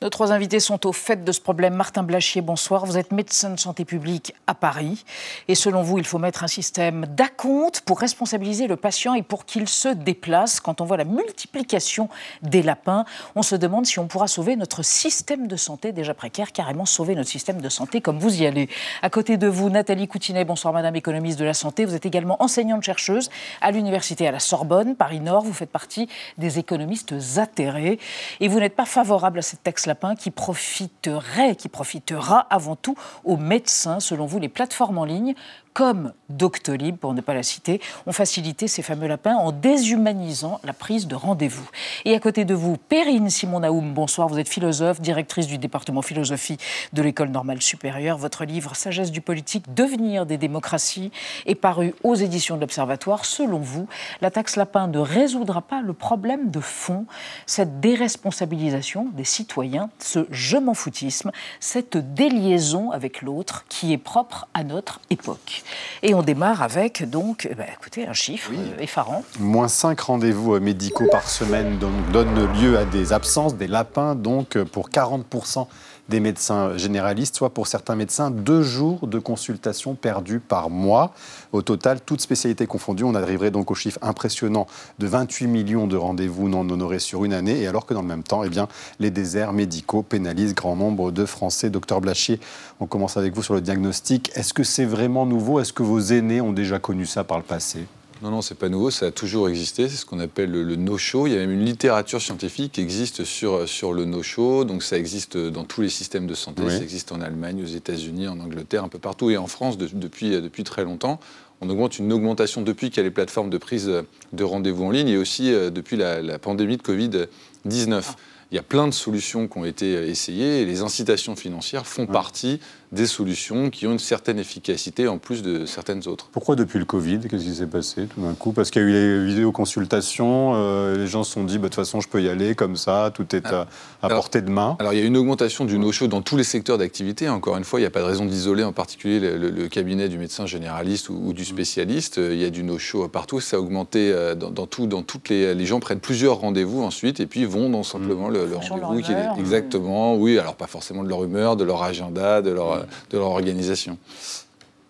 nos 0.00 0.10
trois 0.10 0.30
invités 0.30 0.60
sont 0.60 0.86
au 0.86 0.92
fait 0.92 1.24
de 1.24 1.32
ce 1.32 1.40
problème. 1.40 1.74
Martin 1.74 2.04
Blachier, 2.04 2.40
bonsoir. 2.40 2.86
Vous 2.86 2.98
êtes 2.98 3.10
médecin 3.10 3.50
de 3.50 3.58
santé 3.58 3.84
publique 3.84 4.32
à 4.46 4.54
Paris. 4.54 5.04
Et 5.48 5.56
selon 5.56 5.82
vous, 5.82 5.98
il 5.98 6.04
faut 6.04 6.18
mettre 6.18 6.44
un 6.44 6.48
système 6.48 7.04
d'acompte 7.06 7.80
pour 7.80 7.98
responsabiliser 7.98 8.68
le 8.68 8.76
patient 8.76 9.14
et 9.14 9.22
pour 9.22 9.44
qu'il 9.44 9.68
se 9.68 9.88
déplace. 9.88 10.60
Quand 10.60 10.80
on 10.80 10.84
voit 10.84 10.98
la 10.98 11.04
multiplication 11.04 12.08
des 12.42 12.62
lapins, 12.62 13.04
on 13.34 13.42
se 13.42 13.56
demande 13.56 13.86
si 13.86 13.98
on 13.98 14.06
pourra 14.06 14.28
sauver 14.28 14.54
notre 14.54 14.84
système 14.84 15.48
de 15.48 15.56
santé 15.56 15.90
déjà 15.90 16.14
précaire, 16.14 16.52
carrément 16.52 16.86
sauver 16.86 17.16
notre 17.16 17.28
système 17.28 17.60
de 17.60 17.68
santé 17.68 18.00
comme 18.00 18.20
vous 18.20 18.40
y 18.40 18.46
allez. 18.46 18.68
À 19.02 19.10
côté 19.10 19.36
de 19.36 19.48
vous, 19.48 19.68
Nathalie 19.68 20.06
Coutinet, 20.06 20.44
bonsoir 20.44 20.72
Madame 20.72 20.94
économiste 20.94 21.40
de 21.40 21.44
la 21.44 21.54
santé. 21.54 21.84
Vous 21.84 21.96
êtes 21.96 22.06
également 22.06 22.40
enseignante-chercheuse 22.40 23.30
à 23.60 23.72
l'université 23.72 24.28
à 24.28 24.30
la 24.30 24.38
Sorbonne, 24.38 24.94
Paris-Nord. 24.94 25.42
Vous 25.42 25.52
faites 25.52 25.72
partie 25.72 26.08
des 26.36 26.60
économistes 26.60 27.14
atterrés. 27.36 27.98
Et 28.38 28.46
vous 28.46 28.60
n'êtes 28.60 28.76
pas 28.76 28.84
favorable 28.84 29.40
à 29.40 29.42
cette 29.42 29.64
taxe 29.64 29.87
lapin 29.88 30.14
qui 30.14 30.30
profiterait, 30.30 31.56
qui 31.56 31.68
profitera 31.68 32.40
avant 32.50 32.76
tout 32.76 32.94
aux 33.24 33.36
médecins. 33.36 33.98
Selon 33.98 34.26
vous, 34.26 34.38
les 34.38 34.48
plateformes 34.48 34.98
en 34.98 35.04
ligne 35.04 35.34
comme 35.78 36.12
Doctolib, 36.28 36.96
pour 36.96 37.14
ne 37.14 37.20
pas 37.20 37.34
la 37.34 37.44
citer, 37.44 37.80
ont 38.04 38.12
facilité 38.12 38.66
ces 38.66 38.82
fameux 38.82 39.06
lapins 39.06 39.36
en 39.36 39.52
déshumanisant 39.52 40.60
la 40.64 40.72
prise 40.72 41.06
de 41.06 41.14
rendez-vous. 41.14 41.70
Et 42.04 42.16
à 42.16 42.18
côté 42.18 42.44
de 42.44 42.52
vous, 42.52 42.76
Perrine 42.76 43.30
Simon-Naoum, 43.30 43.94
bonsoir, 43.94 44.26
vous 44.26 44.40
êtes 44.40 44.48
philosophe, 44.48 45.00
directrice 45.00 45.46
du 45.46 45.56
département 45.56 46.02
philosophie 46.02 46.56
de 46.94 47.00
l'École 47.00 47.28
normale 47.28 47.62
supérieure. 47.62 48.18
Votre 48.18 48.44
livre 48.44 48.74
Sagesse 48.74 49.12
du 49.12 49.20
politique, 49.20 49.72
devenir 49.72 50.26
des 50.26 50.36
démocraties 50.36 51.12
est 51.46 51.54
paru 51.54 51.94
aux 52.02 52.16
éditions 52.16 52.56
de 52.56 52.62
l'Observatoire. 52.62 53.24
Selon 53.24 53.60
vous, 53.60 53.86
la 54.20 54.32
taxe 54.32 54.56
lapin 54.56 54.88
ne 54.88 54.98
résoudra 54.98 55.62
pas 55.62 55.80
le 55.80 55.92
problème 55.92 56.50
de 56.50 56.58
fond, 56.58 57.06
cette 57.46 57.78
déresponsabilisation 57.78 59.06
des 59.12 59.22
citoyens, 59.22 59.90
ce 60.00 60.26
je 60.32 60.56
m'en 60.56 60.74
foutisme, 60.74 61.30
cette 61.60 61.96
déliaison 62.14 62.90
avec 62.90 63.22
l'autre 63.22 63.64
qui 63.68 63.92
est 63.92 63.98
propre 63.98 64.48
à 64.54 64.64
notre 64.64 65.00
époque. 65.10 65.62
Et 66.02 66.14
on 66.14 66.22
démarre 66.22 66.62
avec, 66.62 67.08
donc, 67.08 67.46
eh 67.50 67.54
ben, 67.54 67.66
écoutez, 67.72 68.06
un 68.06 68.12
chiffre 68.12 68.50
euh, 68.52 68.82
effarant. 68.82 69.24
Moins 69.38 69.68
5 69.68 69.98
rendez-vous 70.00 70.54
euh, 70.54 70.60
médicaux 70.60 71.08
par 71.10 71.28
semaine 71.28 71.78
donc, 71.78 71.92
donnent 72.12 72.52
lieu 72.60 72.78
à 72.78 72.84
des 72.84 73.12
absences, 73.12 73.56
des 73.56 73.66
lapins, 73.66 74.14
donc 74.14 74.56
euh, 74.56 74.64
pour 74.64 74.90
40% 74.90 75.66
des 76.08 76.20
médecins 76.20 76.76
généralistes, 76.76 77.36
soit 77.36 77.50
pour 77.50 77.66
certains 77.66 77.96
médecins, 77.96 78.30
deux 78.30 78.62
jours 78.62 79.06
de 79.06 79.18
consultation 79.18 79.94
perdus 79.94 80.40
par 80.40 80.70
mois. 80.70 81.12
Au 81.52 81.62
total, 81.62 82.00
toutes 82.00 82.20
spécialités 82.20 82.66
confondues, 82.66 83.04
on 83.04 83.14
arriverait 83.14 83.50
donc 83.50 83.70
au 83.70 83.74
chiffre 83.74 83.98
impressionnant 84.02 84.66
de 84.98 85.06
28 85.06 85.46
millions 85.46 85.86
de 85.86 85.96
rendez-vous 85.96 86.48
non 86.48 86.68
honorés 86.68 86.98
sur 86.98 87.24
une 87.24 87.32
année, 87.32 87.60
et 87.60 87.66
alors 87.66 87.86
que 87.86 87.94
dans 87.94 88.02
le 88.02 88.08
même 88.08 88.22
temps, 88.22 88.44
eh 88.44 88.48
bien, 88.48 88.68
les 89.00 89.10
déserts 89.10 89.52
médicaux 89.52 90.02
pénalisent 90.02 90.54
grand 90.54 90.76
nombre 90.76 91.10
de 91.10 91.24
Français. 91.24 91.70
Docteur 91.70 92.00
Blachier, 92.00 92.40
on 92.80 92.86
commence 92.86 93.16
avec 93.16 93.34
vous 93.34 93.42
sur 93.42 93.54
le 93.54 93.60
diagnostic. 93.60 94.30
Est-ce 94.34 94.54
que 94.54 94.64
c'est 94.64 94.84
vraiment 94.86 95.26
nouveau? 95.26 95.60
Est-ce 95.60 95.72
que 95.72 95.82
vos 95.82 96.00
aînés 96.00 96.40
ont 96.40 96.52
déjà 96.52 96.78
connu 96.78 97.06
ça 97.06 97.24
par 97.24 97.38
le 97.38 97.44
passé? 97.44 97.86
Non, 98.22 98.30
non, 98.30 98.42
c'est 98.42 98.56
pas 98.56 98.68
nouveau, 98.68 98.90
ça 98.90 99.06
a 99.06 99.10
toujours 99.10 99.48
existé, 99.48 99.88
c'est 99.88 99.96
ce 99.96 100.04
qu'on 100.04 100.18
appelle 100.18 100.50
le, 100.50 100.76
no-show. 100.76 101.26
Il 101.26 101.32
y 101.32 101.36
a 101.36 101.38
même 101.38 101.52
une 101.52 101.64
littérature 101.64 102.20
scientifique 102.20 102.72
qui 102.72 102.80
existe 102.80 103.24
sur, 103.24 103.68
sur 103.68 103.92
le 103.92 104.04
no-show, 104.04 104.64
donc 104.64 104.82
ça 104.82 104.98
existe 104.98 105.36
dans 105.36 105.64
tous 105.64 105.82
les 105.82 105.88
systèmes 105.88 106.26
de 106.26 106.34
santé, 106.34 106.68
ça 106.68 106.82
existe 106.82 107.12
en 107.12 107.20
Allemagne, 107.20 107.62
aux 107.62 107.66
États-Unis, 107.66 108.26
en 108.26 108.40
Angleterre, 108.40 108.82
un 108.82 108.88
peu 108.88 108.98
partout, 108.98 109.30
et 109.30 109.36
en 109.36 109.46
France 109.46 109.78
depuis, 109.78 110.30
depuis 110.30 110.64
très 110.64 110.84
longtemps. 110.84 111.20
On 111.60 111.70
augmente 111.70 111.98
une 111.98 112.12
augmentation 112.12 112.62
depuis 112.62 112.90
qu'il 112.90 112.98
y 112.98 113.00
a 113.00 113.04
les 113.04 113.10
plateformes 113.10 113.50
de 113.50 113.58
prise 113.58 113.90
de 114.32 114.44
rendez-vous 114.44 114.84
en 114.84 114.90
ligne 114.90 115.08
et 115.08 115.16
aussi 115.16 115.52
euh, 115.52 115.70
depuis 115.70 115.96
la, 115.96 116.22
la 116.22 116.38
pandémie 116.38 116.76
de 116.76 116.82
Covid-19. 116.82 118.14
Il 118.50 118.54
y 118.54 118.58
a 118.58 118.62
plein 118.62 118.86
de 118.86 118.94
solutions 118.94 119.46
qui 119.46 119.58
ont 119.58 119.64
été 119.64 119.92
essayées 120.08 120.62
et 120.62 120.64
les 120.64 120.82
incitations 120.82 121.36
financières 121.36 121.86
font 121.86 122.06
partie 122.06 122.60
des 122.90 123.06
solutions 123.06 123.70
qui 123.70 123.86
ont 123.86 123.92
une 123.92 123.98
certaine 123.98 124.38
efficacité 124.38 125.08
en 125.08 125.18
plus 125.18 125.42
de 125.42 125.66
certaines 125.66 126.06
autres. 126.08 126.28
Pourquoi 126.32 126.56
depuis 126.56 126.78
le 126.78 126.84
Covid 126.86 127.20
Qu'est-ce 127.28 127.44
qui 127.44 127.54
s'est 127.54 127.66
passé 127.66 128.06
tout 128.06 128.22
d'un 128.22 128.32
coup? 128.32 128.52
Parce 128.52 128.70
qu'il 128.70 128.82
y 128.82 128.84
a 128.84 128.88
eu 128.88 128.92
les 128.92 129.26
vidéoconsultations, 129.26 130.52
euh, 130.54 130.96
les 130.96 131.06
gens 131.06 131.22
se 131.22 131.32
sont 131.32 131.44
dit, 131.44 131.58
bah, 131.58 131.64
de 131.64 131.68
toute 131.68 131.74
façon, 131.74 132.00
je 132.00 132.08
peux 132.08 132.22
y 132.22 132.28
aller 132.28 132.54
comme 132.54 132.76
ça, 132.76 133.10
tout 133.14 133.36
est 133.36 133.46
à, 133.46 133.66
portée 134.08 134.40
de 134.40 134.50
main. 134.50 134.76
Alors 134.78 134.94
il 134.94 135.00
y 135.00 135.02
a 135.02 135.04
une 135.04 135.16
augmentation 135.16 135.66
du 135.66 135.78
no-show 135.78 136.06
dans 136.06 136.22
tous 136.22 136.36
les 136.36 136.44
secteurs 136.44 136.78
d'activité. 136.78 137.28
Encore 137.28 137.58
une 137.58 137.64
fois, 137.64 137.78
il 137.78 137.82
n'y 137.82 137.86
a 137.86 137.90
pas 137.90 138.00
de 138.00 138.06
raison 138.06 138.24
d'isoler 138.24 138.64
en 138.64 138.72
particulier 138.72 139.20
le, 139.20 139.68
cabinet 139.68 140.08
du 140.08 140.16
médecin 140.16 140.46
généraliste 140.46 141.10
ou, 141.10 141.32
du 141.34 141.44
spécialiste. 141.44 142.16
Il 142.16 142.38
y 142.38 142.44
a 142.44 142.50
du 142.50 142.62
no-show 142.62 143.06
partout. 143.08 143.40
Ça 143.40 143.58
a 143.58 143.60
augmenté 143.60 144.10
euh, 144.12 144.34
dans, 144.34 144.66
tout, 144.66 144.86
dans 144.86 145.02
toutes 145.02 145.28
les... 145.28 145.54
Les 145.54 145.66
gens 145.66 145.80
prennent 145.80 146.00
plusieurs 146.00 146.38
rendez-vous 146.38 146.82
ensuite 146.82 147.20
et 147.20 147.26
puis 147.26 147.44
vont 147.44 147.68
dans 147.68 147.82
simplement 147.82 148.28
le, 148.28 148.44
rendez-vous. 148.56 149.02
Qui 149.02 149.12
est, 149.12 149.26
exactement, 149.38 150.16
oui. 150.16 150.38
Alors 150.38 150.54
pas 150.54 150.66
forcément 150.66 151.02
de 151.02 151.08
leur 151.08 151.22
humeur, 151.22 151.56
de 151.56 151.64
leur 151.64 151.82
agenda, 151.82 152.40
de 152.40 152.50
leur 152.50 152.77
de 153.10 153.18
leur 153.18 153.28
organisation. 153.28 153.98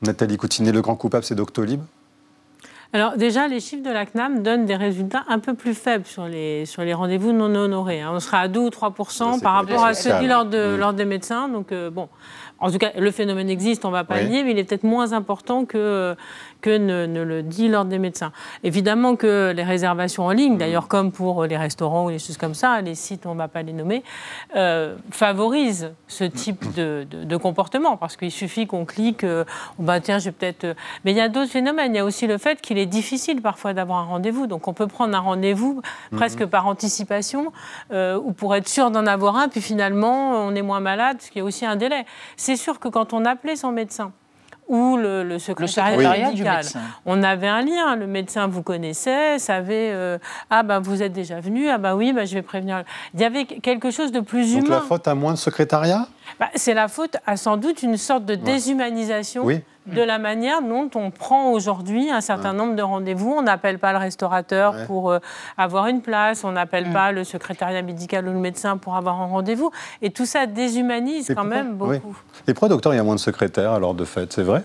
Nathalie 0.02 0.36
Coutinet, 0.36 0.72
le 0.72 0.80
grand 0.80 0.96
coupable, 0.96 1.24
c'est 1.24 1.34
Doctolib? 1.34 1.80
Alors 2.94 3.18
déjà, 3.18 3.48
les 3.48 3.60
chiffres 3.60 3.82
de 3.82 3.90
la 3.90 4.06
CNAM 4.06 4.42
donnent 4.42 4.64
des 4.64 4.76
résultats 4.76 5.24
un 5.28 5.40
peu 5.40 5.52
plus 5.52 5.74
faibles 5.74 6.06
sur 6.06 6.26
les, 6.26 6.64
sur 6.64 6.82
les 6.82 6.94
rendez-vous 6.94 7.32
non 7.32 7.54
honorés. 7.54 8.00
Hein. 8.00 8.12
On 8.14 8.20
sera 8.20 8.40
à 8.40 8.48
2 8.48 8.60
ou 8.60 8.68
3% 8.68 9.42
par 9.42 9.54
rapport 9.54 9.84
à 9.84 9.92
ceux 9.92 10.18
dit 10.20 10.26
lors, 10.26 10.46
de, 10.46 10.74
mmh. 10.74 10.76
lors 10.78 10.94
des 10.94 11.04
médecins. 11.04 11.50
Donc 11.50 11.70
euh, 11.70 11.90
bon, 11.90 12.08
en 12.60 12.70
tout 12.70 12.78
cas, 12.78 12.92
le 12.98 13.10
phénomène 13.10 13.50
existe, 13.50 13.84
on 13.84 13.88
ne 13.88 13.92
va 13.92 14.04
pas 14.04 14.22
le 14.22 14.28
nier, 14.28 14.42
mais 14.42 14.52
il 14.52 14.58
est 14.58 14.64
peut-être 14.64 14.84
moins 14.84 15.12
important 15.12 15.66
que, 15.66 16.16
que 16.60 16.76
ne, 16.76 17.22
le 17.22 17.42
dit 17.42 17.68
l'ordre 17.68 17.90
des 17.90 17.98
médecins. 17.98 18.32
Évidemment 18.64 19.16
que 19.16 19.52
les 19.54 19.62
réservations 19.62 20.26
en 20.26 20.30
ligne, 20.30 20.56
d'ailleurs 20.56 20.88
comme 20.88 21.12
pour 21.12 21.44
les 21.44 21.56
restaurants 21.56 22.06
ou 22.06 22.10
les 22.10 22.18
choses 22.18 22.36
comme 22.36 22.54
ça, 22.54 22.80
les 22.80 22.94
sites, 22.94 23.26
on 23.26 23.34
ne 23.34 23.38
va 23.38 23.48
pas 23.48 23.62
les 23.62 23.72
nommer, 23.72 24.02
euh, 24.56 24.96
favorisent 25.10 25.92
ce 26.06 26.24
type 26.24 26.74
de, 26.74 27.06
de, 27.10 27.36
comportement, 27.36 27.96
parce 27.96 28.16
qu'il 28.16 28.32
suffit 28.32 28.66
qu'on 28.66 28.84
clique, 28.84 29.24
euh, 29.24 29.44
bah, 29.78 30.00
tiens, 30.00 30.18
j'ai 30.18 30.32
peut-être... 30.32 30.64
Euh, 30.64 30.74
mais 31.04 31.12
il 31.12 31.16
y 31.16 31.20
a 31.20 31.28
d'autres 31.28 31.50
phénomènes. 31.50 31.94
Il 31.94 31.98
y 31.98 32.00
a 32.00 32.04
aussi 32.04 32.26
le 32.26 32.38
fait 32.38 32.60
qu'il 32.60 32.78
est 32.78 32.86
difficile 32.86 33.42
parfois 33.42 33.74
d'avoir 33.74 33.98
un 33.98 34.04
rendez-vous. 34.04 34.46
Donc 34.46 34.68
on 34.68 34.72
peut 34.72 34.86
prendre 34.86 35.16
un 35.16 35.20
rendez-vous 35.20 35.82
presque 36.10 36.44
par 36.46 36.66
anticipation, 36.66 37.52
ou 37.92 38.32
pour 38.32 38.54
être 38.54 38.68
sûr 38.68 38.90
d'en 38.90 39.06
avoir 39.06 39.36
un, 39.36 39.48
puis 39.48 39.60
finalement, 39.60 40.46
on 40.46 40.54
est 40.54 40.62
moins 40.62 40.80
malade, 40.80 41.18
parce 41.18 41.30
qu'il 41.30 41.40
y 41.40 41.42
a 41.42 41.44
aussi 41.44 41.66
un 41.66 41.76
délai 41.76 42.04
c'est 42.36 42.56
sûr 42.56 42.78
que 42.80 42.88
quand 42.88 43.12
on 43.12 43.24
appelait 43.24 43.56
son 43.56 43.72
médecin, 43.72 44.12
ou 44.68 44.96
le, 44.96 45.38
secrétariat, 45.38 46.30
du 46.32 46.42
médecin. 46.42 46.80
On 47.06 47.22
avait 47.22 47.48
un 47.48 47.62
lien. 47.62 47.96
Le 47.96 48.06
médecin 48.06 48.46
vous 48.46 48.62
connaissait, 48.62 49.38
savait 49.38 49.90
euh, 49.92 50.18
ah 50.50 50.62
ben 50.62 50.80
vous 50.80 51.02
êtes 51.02 51.12
déjà 51.12 51.40
venu, 51.40 51.68
ah 51.68 51.78
ben 51.78 51.94
oui, 51.96 52.12
ben, 52.12 52.26
je 52.26 52.34
vais 52.34 52.42
prévenir. 52.42 52.84
Il 53.14 53.20
y 53.20 53.24
avait 53.24 53.44
quelque 53.44 53.90
chose 53.90 54.12
de 54.12 54.20
plus 54.20 54.52
humain. 54.52 54.60
Donc 54.60 54.70
la 54.70 54.80
faute 54.80 55.08
à 55.08 55.14
moins 55.14 55.32
de 55.32 55.38
secrétariat? 55.38 56.06
Bah, 56.38 56.48
C'est 56.54 56.74
la 56.74 56.88
faute 56.88 57.16
à 57.26 57.36
sans 57.36 57.56
doute 57.56 57.82
une 57.82 57.96
sorte 57.96 58.24
de 58.24 58.34
déshumanisation. 58.34 59.44
De 59.94 60.02
la 60.02 60.18
manière 60.18 60.62
dont 60.62 60.90
on 60.94 61.10
prend 61.10 61.50
aujourd'hui 61.50 62.10
un 62.10 62.20
certain 62.20 62.52
nombre 62.52 62.76
de 62.76 62.82
rendez-vous. 62.82 63.34
On 63.36 63.42
n'appelle 63.42 63.78
pas 63.78 63.92
le 63.92 63.98
restaurateur 63.98 64.74
pour 64.86 65.10
euh, 65.10 65.18
avoir 65.56 65.86
une 65.86 66.02
place, 66.02 66.44
on 66.44 66.52
n'appelle 66.52 66.90
mm. 66.90 66.92
pas 66.92 67.12
le 67.12 67.24
secrétariat 67.24 67.82
médical 67.82 68.28
ou 68.28 68.32
le 68.32 68.38
médecin 68.38 68.76
pour 68.76 68.96
avoir 68.96 69.20
un 69.20 69.26
rendez-vous. 69.26 69.70
Et 70.02 70.10
tout 70.10 70.26
ça 70.26 70.46
déshumanise 70.46 71.32
quand 71.34 71.44
même 71.44 71.74
beaucoup. 71.74 72.16
Et 72.46 72.54
pourquoi, 72.54 72.68
docteur, 72.68 72.94
il 72.94 72.96
y 72.96 73.00
a 73.00 73.04
moins 73.04 73.14
de 73.14 73.20
secrétaires 73.20 73.72
alors 73.72 73.94
de 73.94 74.04
fait? 74.04 74.32
C'est 74.32 74.42
vrai? 74.42 74.64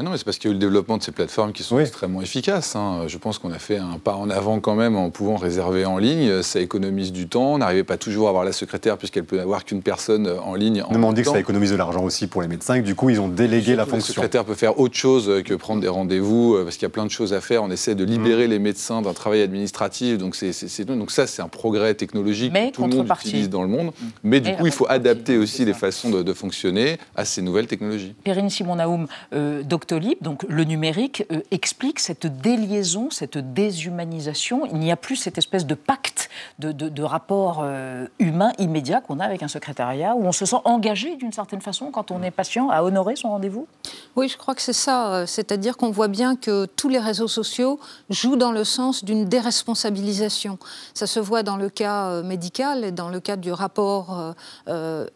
Non, 0.00 0.12
mais 0.12 0.16
c'est 0.16 0.24
parce 0.24 0.38
qu'il 0.38 0.48
y 0.48 0.52
a 0.52 0.52
eu 0.52 0.54
le 0.54 0.60
développement 0.60 0.96
de 0.96 1.02
ces 1.02 1.10
plateformes 1.10 1.52
qui 1.52 1.64
sont 1.64 1.80
extrêmement 1.80 2.22
efficaces. 2.22 2.76
Hein. 2.76 3.04
Je 3.08 3.18
pense 3.18 3.38
qu'on 3.38 3.50
a 3.50 3.58
fait 3.58 3.78
un 3.78 3.98
pas 3.98 4.14
en 4.14 4.30
avant 4.30 4.60
quand 4.60 4.76
même 4.76 4.94
en 4.94 5.10
pouvant 5.10 5.36
réserver 5.36 5.84
en 5.86 5.98
ligne. 5.98 6.40
Ça 6.42 6.60
économise 6.60 7.12
du 7.12 7.26
temps. 7.26 7.54
On 7.54 7.58
n'arrivait 7.58 7.82
pas 7.82 7.96
toujours 7.96 8.26
à 8.26 8.28
avoir 8.28 8.44
la 8.44 8.52
secrétaire 8.52 8.96
puisqu'elle 8.96 9.24
peut 9.24 9.36
n'avoir 9.36 9.64
qu'une 9.64 9.82
personne 9.82 10.28
en 10.28 10.54
ligne. 10.54 10.82
En 10.82 11.02
on 11.02 11.12
dit 11.12 11.22
que 11.22 11.28
ça 11.28 11.40
économise 11.40 11.72
de 11.72 11.76
l'argent 11.76 12.04
aussi 12.04 12.28
pour 12.28 12.42
les 12.42 12.48
médecins. 12.48 12.78
du 12.78 12.94
coup, 12.94 13.10
ils 13.10 13.20
ont 13.20 13.26
délégué 13.26 13.74
la 13.74 13.86
fonction. 13.86 14.12
La 14.12 14.14
secrétaire 14.14 14.44
peut 14.44 14.54
faire 14.54 14.78
autre 14.78 14.94
chose 14.94 15.42
que 15.44 15.54
prendre 15.54 15.80
des 15.80 15.88
rendez-vous 15.88 16.54
euh, 16.54 16.64
parce 16.64 16.76
qu'il 16.76 16.84
y 16.84 16.86
a 16.86 16.90
plein 16.90 17.04
de 17.04 17.10
choses 17.10 17.32
à 17.32 17.40
faire. 17.40 17.64
On 17.64 17.70
essaie 17.70 17.96
de 17.96 18.04
libérer 18.04 18.46
mmh. 18.46 18.50
les 18.50 18.58
médecins 18.60 19.02
d'un 19.02 19.14
travail 19.14 19.42
administratif. 19.42 20.16
Donc, 20.16 20.36
c'est, 20.36 20.84
donc 20.84 21.10
ça, 21.10 21.26
c'est 21.26 21.42
un 21.42 21.48
progrès 21.48 21.94
technologique 21.94 22.52
que 22.52 22.70
tout 22.70 22.82
le 22.82 22.94
monde 22.94 23.08
utilise 23.24 23.50
dans 23.50 23.62
le 23.62 23.68
monde. 23.68 23.86
Mmh. 23.86 24.06
Mais 24.22 24.40
du 24.40 24.52
coup, 24.54 24.66
il 24.66 24.72
faut 24.72 24.86
adapter 24.88 25.38
aussi 25.38 25.64
les 25.64 25.74
façons 25.74 26.10
de, 26.10 26.32
fonctionner 26.38 26.98
à 27.16 27.24
ces 27.24 27.42
nouvelles 27.42 27.66
technologies. 27.66 28.14
Perrine 28.22 28.48
Simon-Naoum, 28.48 29.08
euh, 29.32 29.62
Doctolib, 29.88 30.18
donc 30.20 30.44
le 30.50 30.64
numérique, 30.64 31.24
euh, 31.32 31.40
explique 31.50 31.98
cette 31.98 32.26
déliaison, 32.26 33.08
cette 33.10 33.38
déshumanisation. 33.38 34.66
Il 34.66 34.80
n'y 34.80 34.92
a 34.92 34.96
plus 34.96 35.16
cette 35.16 35.38
espèce 35.38 35.64
de 35.64 35.74
pacte 35.74 36.28
de, 36.58 36.72
de, 36.72 37.02
rapport 37.02 37.60
euh, 37.62 38.06
humain 38.18 38.52
immédiat 38.58 39.00
qu'on 39.00 39.18
a 39.18 39.24
avec 39.24 39.42
un 39.42 39.48
secrétariat, 39.48 40.14
où 40.14 40.26
on 40.26 40.32
se 40.32 40.44
sent 40.44 40.58
engagé 40.64 41.16
d'une 41.16 41.32
certaine 41.32 41.62
façon 41.62 41.90
quand 41.90 42.10
on 42.10 42.22
est 42.22 42.30
patient 42.30 42.68
à 42.68 42.82
honorer 42.82 43.16
son 43.16 43.30
rendez-vous 43.30 43.66
Oui, 44.14 44.28
je 44.28 44.36
crois 44.36 44.54
que 44.54 44.60
c'est 44.60 44.74
ça. 44.74 45.26
C'est-à-dire 45.26 45.78
qu'on 45.78 45.90
voit 45.90 46.08
bien 46.08 46.36
que 46.36 46.66
tous 46.66 46.90
les 46.90 46.98
réseaux 46.98 47.28
sociaux 47.28 47.80
jouent 48.10 48.36
dans 48.36 48.52
le 48.52 48.64
sens 48.64 49.04
d'une 49.04 49.24
déresponsabilisation. 49.24 50.58
Ça 50.92 51.06
se 51.06 51.18
voit 51.18 51.42
dans 51.42 51.56
le 51.56 51.70
cas 51.70 52.22
médical 52.22 52.84
et 52.84 52.92
dans 52.92 53.08
le 53.08 53.20
cas 53.20 53.36
du 53.36 53.52
rapport 53.52 54.34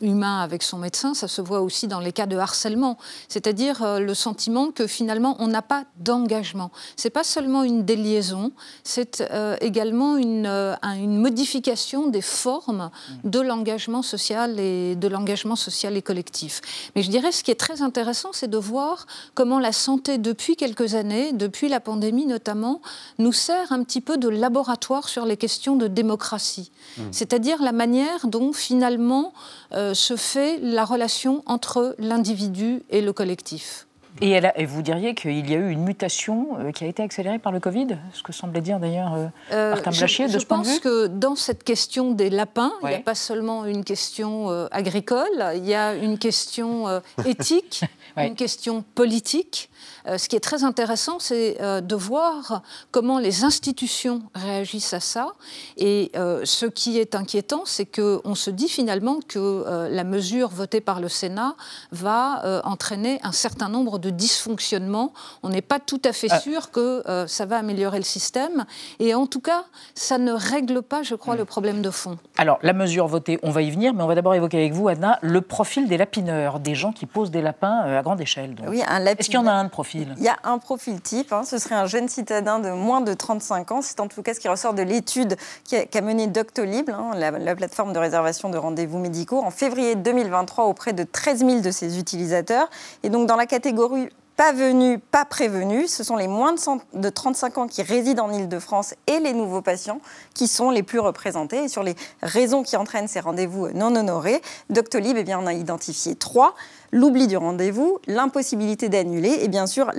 humain 0.00 0.40
avec 0.40 0.62
son 0.62 0.78
médecin. 0.78 1.12
Ça 1.12 1.28
se 1.28 1.42
voit 1.42 1.60
aussi 1.60 1.88
dans 1.88 2.00
les 2.00 2.12
cas 2.12 2.26
de 2.26 2.38
harcèlement. 2.38 2.96
C'est-à-dire 3.28 4.00
le 4.00 4.14
sentiment 4.14 4.61
que 4.70 4.86
finalement 4.86 5.36
on 5.38 5.48
n'a 5.48 5.62
pas 5.62 5.84
d'engagement. 5.98 6.70
C'est 6.96 7.10
pas 7.10 7.24
seulement 7.24 7.64
une 7.64 7.84
déliaison, 7.84 8.52
c'est 8.84 9.20
euh, 9.32 9.56
également 9.60 10.16
une, 10.16 10.46
euh, 10.46 10.74
une, 10.82 11.18
modification 11.18 12.08
des 12.08 12.22
formes 12.22 12.90
de 13.24 13.40
l'engagement 13.40 14.02
social 14.02 14.58
et 14.60 14.94
de 14.96 15.08
l'engagement 15.08 15.56
social 15.56 15.96
et 15.96 16.02
collectif. 16.02 16.60
Mais 16.94 17.02
je 17.02 17.10
dirais 17.10 17.32
ce 17.32 17.42
qui 17.42 17.50
est 17.50 17.60
très 17.60 17.82
intéressant, 17.82 18.30
c'est 18.32 18.48
de 18.48 18.58
voir 18.58 19.06
comment 19.34 19.58
la 19.58 19.72
santé 19.72 20.18
depuis 20.18 20.56
quelques 20.56 20.94
années, 20.94 21.32
depuis 21.32 21.68
la 21.68 21.80
pandémie 21.80 22.26
notamment, 22.26 22.80
nous 23.18 23.32
sert 23.32 23.72
un 23.72 23.82
petit 23.82 24.00
peu 24.00 24.16
de 24.16 24.28
laboratoire 24.28 25.08
sur 25.08 25.24
les 25.24 25.36
questions 25.36 25.76
de 25.76 25.86
démocratie. 25.86 26.70
Mmh. 26.96 27.02
C'est-à-dire 27.10 27.62
la 27.62 27.72
manière 27.72 28.26
dont 28.26 28.52
finalement 28.52 29.32
euh, 29.72 29.94
se 29.94 30.16
fait 30.16 30.58
la 30.60 30.84
relation 30.84 31.42
entre 31.46 31.94
l'individu 31.98 32.82
et 32.90 33.00
le 33.00 33.12
collectif. 33.12 33.86
Et, 34.20 34.38
et, 34.56 34.66
vous 34.66 34.82
diriez 34.82 35.14
qu'il 35.14 35.48
y 35.48 35.54
a 35.54 35.58
eu 35.58 35.70
une 35.70 35.84
mutation 35.84 36.58
euh, 36.58 36.70
qui 36.70 36.84
a 36.84 36.86
été 36.86 37.02
accélérée 37.02 37.38
par 37.38 37.50
le 37.50 37.60
Covid, 37.60 37.88
ce 38.12 38.22
que 38.22 38.32
semblait 38.32 38.60
dire 38.60 38.78
d'ailleurs 38.78 39.14
euh, 39.14 39.26
euh, 39.52 39.70
Martin 39.70 39.90
Blachier 39.90 40.26
de 40.26 40.32
je, 40.32 40.38
ce 40.38 40.46
point 40.46 40.58
de 40.58 40.64
vue 40.64 40.74
Je 40.74 40.80
pense 40.80 40.84
que 40.84 41.06
dans 41.06 41.34
cette 41.34 41.64
question 41.64 42.12
des 42.12 42.28
lapins, 42.28 42.72
il 42.82 42.88
n'y 42.88 42.94
a 42.94 43.00
pas 43.00 43.14
seulement 43.14 43.64
une 43.64 43.84
question 43.84 44.48
agricole, 44.70 45.26
il 45.56 45.64
y 45.64 45.74
a 45.74 45.94
une 45.94 46.18
question 46.18 47.00
éthique, 47.24 47.84
une 48.16 48.34
question 48.34 48.84
politique. 48.94 49.70
Euh, 50.06 50.18
ce 50.18 50.28
qui 50.28 50.36
est 50.36 50.40
très 50.40 50.64
intéressant, 50.64 51.18
c'est 51.18 51.60
euh, 51.60 51.80
de 51.80 51.94
voir 51.94 52.62
comment 52.90 53.18
les 53.18 53.44
institutions 53.44 54.22
réagissent 54.34 54.94
à 54.94 55.00
ça. 55.00 55.32
Et 55.76 56.10
euh, 56.16 56.42
ce 56.44 56.66
qui 56.66 56.98
est 56.98 57.14
inquiétant, 57.14 57.62
c'est 57.64 57.86
qu'on 57.86 58.34
se 58.34 58.50
dit 58.50 58.68
finalement 58.68 59.20
que 59.26 59.88
la 59.90 60.04
mesure 60.04 60.48
votée 60.48 60.80
par 60.80 61.00
le 61.00 61.08
Sénat 61.08 61.54
va 61.90 62.62
entraîner 62.64 63.20
un 63.22 63.32
certain 63.32 63.68
nombre 63.68 63.98
de 64.02 64.10
dysfonctionnements. 64.10 65.12
On 65.42 65.48
n'est 65.48 65.62
pas 65.62 65.80
tout 65.80 66.02
à 66.04 66.12
fait 66.12 66.28
ah. 66.30 66.40
sûr 66.40 66.70
que 66.70 67.02
ça 67.26 67.46
va 67.46 67.56
améliorer 67.56 67.98
le 67.98 68.04
système. 68.04 68.66
Et 68.98 69.14
en 69.14 69.26
tout 69.26 69.40
cas, 69.40 69.64
ça 69.94 70.18
ne 70.18 70.32
règle 70.32 70.82
pas, 70.82 71.02
je 71.02 71.14
crois, 71.14 71.34
hmm. 71.34 71.38
le 71.38 71.44
problème 71.44 71.82
de 71.82 71.90
fond. 71.90 72.18
Alors, 72.36 72.58
la 72.62 72.72
mesure 72.72 73.06
votée, 73.06 73.38
on 73.42 73.50
va 73.50 73.62
y 73.62 73.70
venir, 73.70 73.94
mais 73.94 74.02
on 74.02 74.06
va 74.06 74.14
d'abord 74.14 74.34
évoquer 74.34 74.58
avec 74.58 74.72
vous, 74.72 74.88
Anna, 74.88 75.18
le 75.22 75.40
profil 75.40 75.88
des 75.88 75.96
lapineurs, 75.96 76.60
des 76.60 76.74
gens 76.74 76.92
qui 76.92 77.06
posent 77.06 77.30
des 77.30 77.42
lapins 77.42 77.80
à 77.80 78.02
grande 78.02 78.20
échelle. 78.20 78.54
Oui, 78.66 78.82
un 78.86 79.04
Est-ce 79.06 79.26
qu'il 79.26 79.34
y 79.34 79.38
en 79.38 79.46
a 79.46 79.52
un 79.52 79.64
de 79.64 79.70
profil? 79.70 80.14
Il 80.18 80.24
y 80.24 80.28
a 80.28 80.36
un 80.44 80.58
profil 80.58 81.00
type, 81.00 81.32
hein. 81.32 81.44
ce 81.44 81.58
serait 81.58 81.74
un 81.74 81.86
jeune 81.86 82.08
citadin 82.08 82.58
de 82.58 82.70
moins 82.70 83.00
de 83.00 83.14
35 83.14 83.72
ans. 83.72 83.82
C'est 83.82 84.00
en 84.00 84.08
tout 84.08 84.22
cas 84.22 84.34
ce 84.34 84.40
qui 84.40 84.48
ressort 84.48 84.74
de 84.74 84.82
l'étude 84.82 85.36
qu'a 85.68 86.00
menée 86.00 86.26
Doctolib, 86.26 86.90
hein, 86.90 87.12
la, 87.16 87.56
plateforme 87.56 87.92
de 87.92 87.98
réservation 87.98 88.48
de 88.48 88.58
rendez-vous 88.58 88.98
médicaux, 88.98 89.42
en 89.42 89.50
février 89.50 89.94
2023 89.94 90.64
auprès 90.64 90.92
de 90.92 91.04
13 91.04 91.38
000 91.38 91.60
de 91.60 91.70
ses 91.70 91.98
utilisateurs. 91.98 92.68
Et 93.02 93.10
donc 93.10 93.26
dans 93.26 93.36
la 93.36 93.46
catégorie 93.46 93.91
pas 94.36 94.52
venus, 94.52 94.98
pas 95.10 95.24
prévenus. 95.24 95.92
Ce 95.92 96.04
sont 96.04 96.16
les 96.16 96.28
moins 96.28 96.54
de 96.94 97.08
35 97.08 97.58
ans 97.58 97.66
qui 97.66 97.82
résident 97.82 98.26
en 98.26 98.32
Ile-de-France 98.32 98.94
et 99.06 99.20
les 99.20 99.34
nouveaux 99.34 99.62
patients 99.62 100.00
qui 100.34 100.48
sont 100.48 100.70
les 100.70 100.82
plus 100.82 100.98
représentés. 100.98 101.64
Et 101.64 101.68
sur 101.68 101.82
les 101.82 101.94
raisons 102.22 102.62
qui 102.62 102.76
entraînent 102.76 103.08
ces 103.08 103.20
rendez-vous 103.20 103.68
non 103.70 103.94
honorés, 103.94 104.42
Doctolib 104.70 105.16
eh 105.16 105.24
bien, 105.24 105.38
en 105.38 105.46
a 105.46 105.52
identifié 105.52 106.14
trois 106.14 106.54
l'oubli 106.92 107.26
du 107.26 107.38
rendez-vous, 107.38 107.98
l'impossibilité 108.06 108.90
d'annuler 108.90 109.38
et 109.40 109.48
bien 109.48 109.66
sûr 109.66 109.90